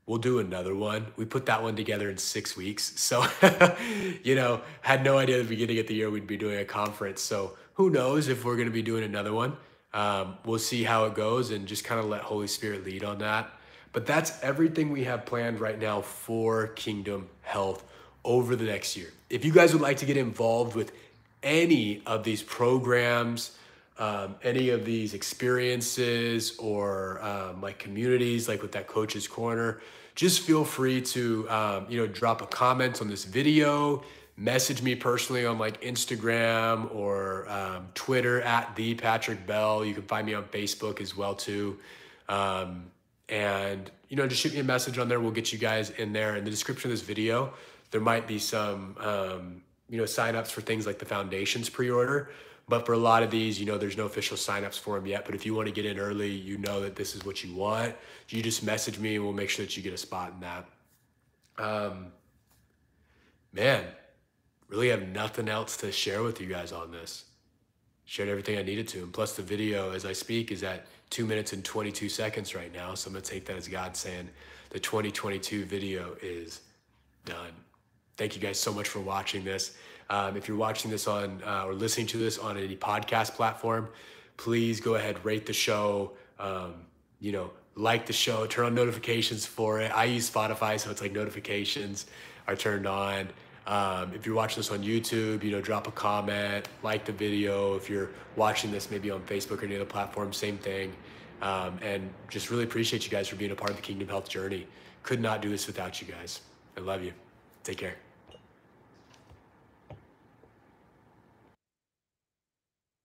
we'll 0.09 0.19
do 0.19 0.39
another 0.39 0.75
one. 0.75 1.07
We 1.17 1.27
put 1.27 1.47
that 1.47 1.63
one 1.63 1.77
together 1.77 2.11
in 2.11 2.17
six 2.17 2.57
weeks. 2.57 2.99
So, 2.99 3.25
you 4.25 4.35
know, 4.35 4.63
had 4.81 5.05
no 5.05 5.19
idea 5.19 5.37
at 5.37 5.43
the 5.43 5.49
beginning 5.49 5.79
of 5.79 5.87
the 5.87 5.95
year 5.95 6.11
we'd 6.11 6.27
be 6.27 6.39
doing 6.39 6.59
a 6.59 6.65
conference. 6.65 7.21
So, 7.21 7.57
who 7.75 7.91
knows 7.91 8.29
if 8.29 8.45
we're 8.45 8.57
going 8.57 8.69
to 8.69 8.73
be 8.73 8.83
doing 8.83 9.05
another 9.05 9.33
one? 9.33 9.57
Um, 9.93 10.39
we'll 10.45 10.59
see 10.59 10.83
how 10.83 11.05
it 11.05 11.15
goes 11.15 11.51
and 11.51 11.67
just 11.67 11.85
kind 11.85 12.01
of 12.01 12.07
let 12.07 12.23
Holy 12.23 12.49
Spirit 12.49 12.85
lead 12.85 13.05
on 13.05 13.19
that. 13.19 13.51
But 13.93 14.07
that's 14.07 14.43
everything 14.43 14.91
we 14.91 15.05
have 15.05 15.27
planned 15.27 15.61
right 15.61 15.79
now 15.79 16.01
for 16.01 16.69
Kingdom 16.69 17.29
Health 17.43 17.85
over 18.25 18.57
the 18.57 18.65
next 18.65 18.97
year. 18.97 19.09
If 19.31 19.45
you 19.45 19.53
guys 19.53 19.73
would 19.73 19.83
like 19.83 19.99
to 19.99 20.07
get 20.07 20.17
involved 20.17 20.75
with 20.75 20.93
any 21.43 22.03
of 22.07 22.25
these 22.25 22.43
programs, 22.43 23.57
um, 23.99 24.37
any 24.43 24.71
of 24.71 24.85
these 24.85 25.15
experiences, 25.15 26.57
or 26.59 27.23
um, 27.23 27.61
like 27.61 27.79
communities, 27.79 28.49
like 28.49 28.63
with 28.63 28.73
that 28.73 28.87
Coach's 28.87 29.27
Corner, 29.29 29.81
just 30.15 30.41
feel 30.41 30.65
free 30.65 31.01
to 31.03 31.49
um, 31.51 31.87
you 31.89 31.99
know 31.99 32.07
drop 32.07 32.43
a 32.43 32.47
comment 32.47 33.01
on 33.01 33.09
this 33.09 33.25
video 33.25 34.03
message 34.39 34.81
me 34.83 34.95
personally 34.95 35.45
on 35.45 35.59
like 35.59 35.83
Instagram 35.83 36.95
or 36.95 37.49
um, 37.49 37.89
Twitter 37.95 38.41
at 38.43 38.75
the 38.77 38.95
Patrick 38.95 39.47
Bell. 39.47 39.85
You 39.85 39.95
can 39.95 40.05
find 40.05 40.27
me 40.27 40.35
on 40.35 40.45
Facebook 40.45 41.01
as 41.01 41.17
well 41.17 41.35
too. 41.35 41.79
Um, 42.29 42.91
and 43.29 43.91
you 44.09 44.17
know, 44.17 44.27
just 44.27 44.41
shoot 44.41 44.55
me 44.55 44.61
a 44.61 44.65
message 44.65 44.97
on 44.97 45.09
there. 45.09 45.21
We'll 45.21 45.33
get 45.33 45.53
you 45.53 45.59
guys 45.59 45.91
in 45.91 46.13
there. 46.13 46.37
In 46.37 46.45
the 46.45 46.51
description 46.51 46.91
of 46.91 46.97
this 46.97 47.07
video, 47.07 47.53
there 47.91 48.01
might 48.01 48.27
be 48.27 48.39
some 48.39 48.97
um, 49.01 49.63
you 49.91 49.99
know 49.99 50.05
signups 50.05 50.49
for 50.49 50.61
things 50.61 50.87
like 50.87 50.99
the 50.99 51.05
foundations 51.05 51.69
pre-order. 51.69 52.31
But 52.69 52.85
for 52.85 52.93
a 52.93 52.99
lot 52.99 53.23
of 53.23 53.31
these, 53.31 53.59
you 53.59 53.65
know, 53.65 53.79
there's 53.79 53.97
no 53.97 54.05
official 54.05 54.37
signups 54.37 54.79
for 54.79 54.97
them 54.97 55.07
yet. 55.07 55.25
But 55.25 55.35
if 55.35 55.47
you 55.47 55.55
want 55.55 55.69
to 55.69 55.73
get 55.73 55.87
in 55.87 55.99
early, 55.99 56.31
you 56.31 56.59
know 56.59 56.81
that 56.81 56.97
this 56.97 57.15
is 57.15 57.25
what 57.25 57.43
you 57.43 57.55
want. 57.55 57.95
You 58.29 58.43
just 58.43 58.63
message 58.63 58.99
me, 58.99 59.17
and 59.17 59.25
we'll 59.25 59.33
make 59.33 59.49
sure 59.49 59.65
that 59.65 59.77
you 59.77 59.83
get 59.83 59.95
a 59.95 59.99
spot 59.99 60.33
in 60.35 60.41
that. 60.41 60.69
Um, 61.59 62.07
man, 63.53 63.85
really 64.69 64.91
have 64.91 65.09
nothing 65.09 65.49
else 65.49 65.79
to 65.79 65.91
share 65.91 66.23
with 66.23 66.41
you 66.41 66.47
guys 66.47 66.73
on 66.73 66.93
this. 66.93 67.25
Shared 68.05 68.29
everything 68.29 68.59
I 68.59 68.63
needed 68.63 68.87
to. 68.89 68.99
And 69.03 69.13
plus, 69.13 69.35
the 69.35 69.43
video 69.43 69.93
as 69.93 70.05
I 70.05 70.13
speak 70.13 70.53
is 70.53 70.63
at 70.63 70.87
two 71.09 71.25
minutes 71.25 71.55
and 71.55 71.65
22 71.65 72.09
seconds 72.11 72.55
right 72.55 72.73
now. 72.73 72.95
So 72.95 73.09
I'm 73.09 73.15
going 73.15 73.23
to 73.23 73.31
take 73.31 73.47
that 73.47 73.57
as 73.57 73.67
God 73.67 73.97
saying 73.97 74.29
the 74.71 74.79
2022 74.79 75.65
video 75.65 76.17
is 76.23 76.61
done. 77.25 77.53
Thank 78.17 78.35
you 78.35 78.43
guys 78.43 78.59
so 78.59 78.73
much 78.73 78.89
for 78.89 79.01
watching 79.01 79.45
this. 79.45 79.77
Um, 80.11 80.37
if 80.37 80.49
you're 80.49 80.57
watching 80.57 80.91
this 80.91 81.07
on 81.07 81.43
uh, 81.47 81.65
or 81.67 81.75
listening 81.75 82.07
to 82.09 82.17
this 82.19 82.39
on 82.39 82.57
any 82.57 82.77
podcast 82.77 83.35
platform, 83.35 83.89
please 84.37 84.81
go 84.81 84.95
ahead, 84.95 85.23
rate 85.25 85.47
the 85.47 85.53
show. 85.53 86.13
Um, 86.39 86.75
you 87.21 87.33
know, 87.33 87.51
like 87.75 88.07
the 88.07 88.13
show, 88.13 88.47
turn 88.47 88.67
on 88.67 88.75
notifications 88.75 89.47
for 89.47 89.81
it. 89.81 89.93
I 89.95 90.05
use 90.05 90.31
Spotify, 90.31 90.81
so 90.81 90.91
it's 90.91 91.01
like 91.01 91.13
notifications 91.13 92.07
are 92.47 92.57
turned 92.57 92.87
on. 92.87 93.29
Um, 93.67 94.13
if 94.15 94.25
you're 94.25 94.35
watching 94.35 94.57
this 94.57 94.71
on 94.71 94.83
YouTube, 94.83 95.45
you 95.45 95.51
know, 95.51 95.61
drop 95.61 95.87
a 95.87 95.91
comment, 95.91 96.69
like 96.83 97.05
the 97.05 97.13
video. 97.13 97.75
If 97.75 97.91
you're 97.91 98.11
watching 98.35 98.73
this 98.73 98.91
maybe 98.91 99.11
on 99.11 99.21
Facebook 99.23 99.63
or 99.63 99.67
any 99.67 99.77
other 99.77 99.85
platform, 99.85 100.33
same 100.33 100.57
thing. 100.57 100.93
Um, 101.43 101.79
and 101.83 102.11
just 102.29 102.51
really 102.51 102.65
appreciate 102.65 103.05
you 103.05 103.11
guys 103.11 103.29
for 103.29 103.37
being 103.37 103.51
a 103.51 103.55
part 103.55 103.71
of 103.71 103.77
the 103.77 103.83
Kingdom 103.83 104.09
Health 104.09 104.29
journey. 104.29 104.67
Could 105.03 105.21
not 105.21 105.43
do 105.43 105.51
this 105.51 105.67
without 105.67 106.01
you 106.01 106.07
guys. 106.07 106.41
I 106.77 106.81
love 106.81 107.05
you. 107.05 107.13
Take 107.63 107.79
care. 107.79 108.08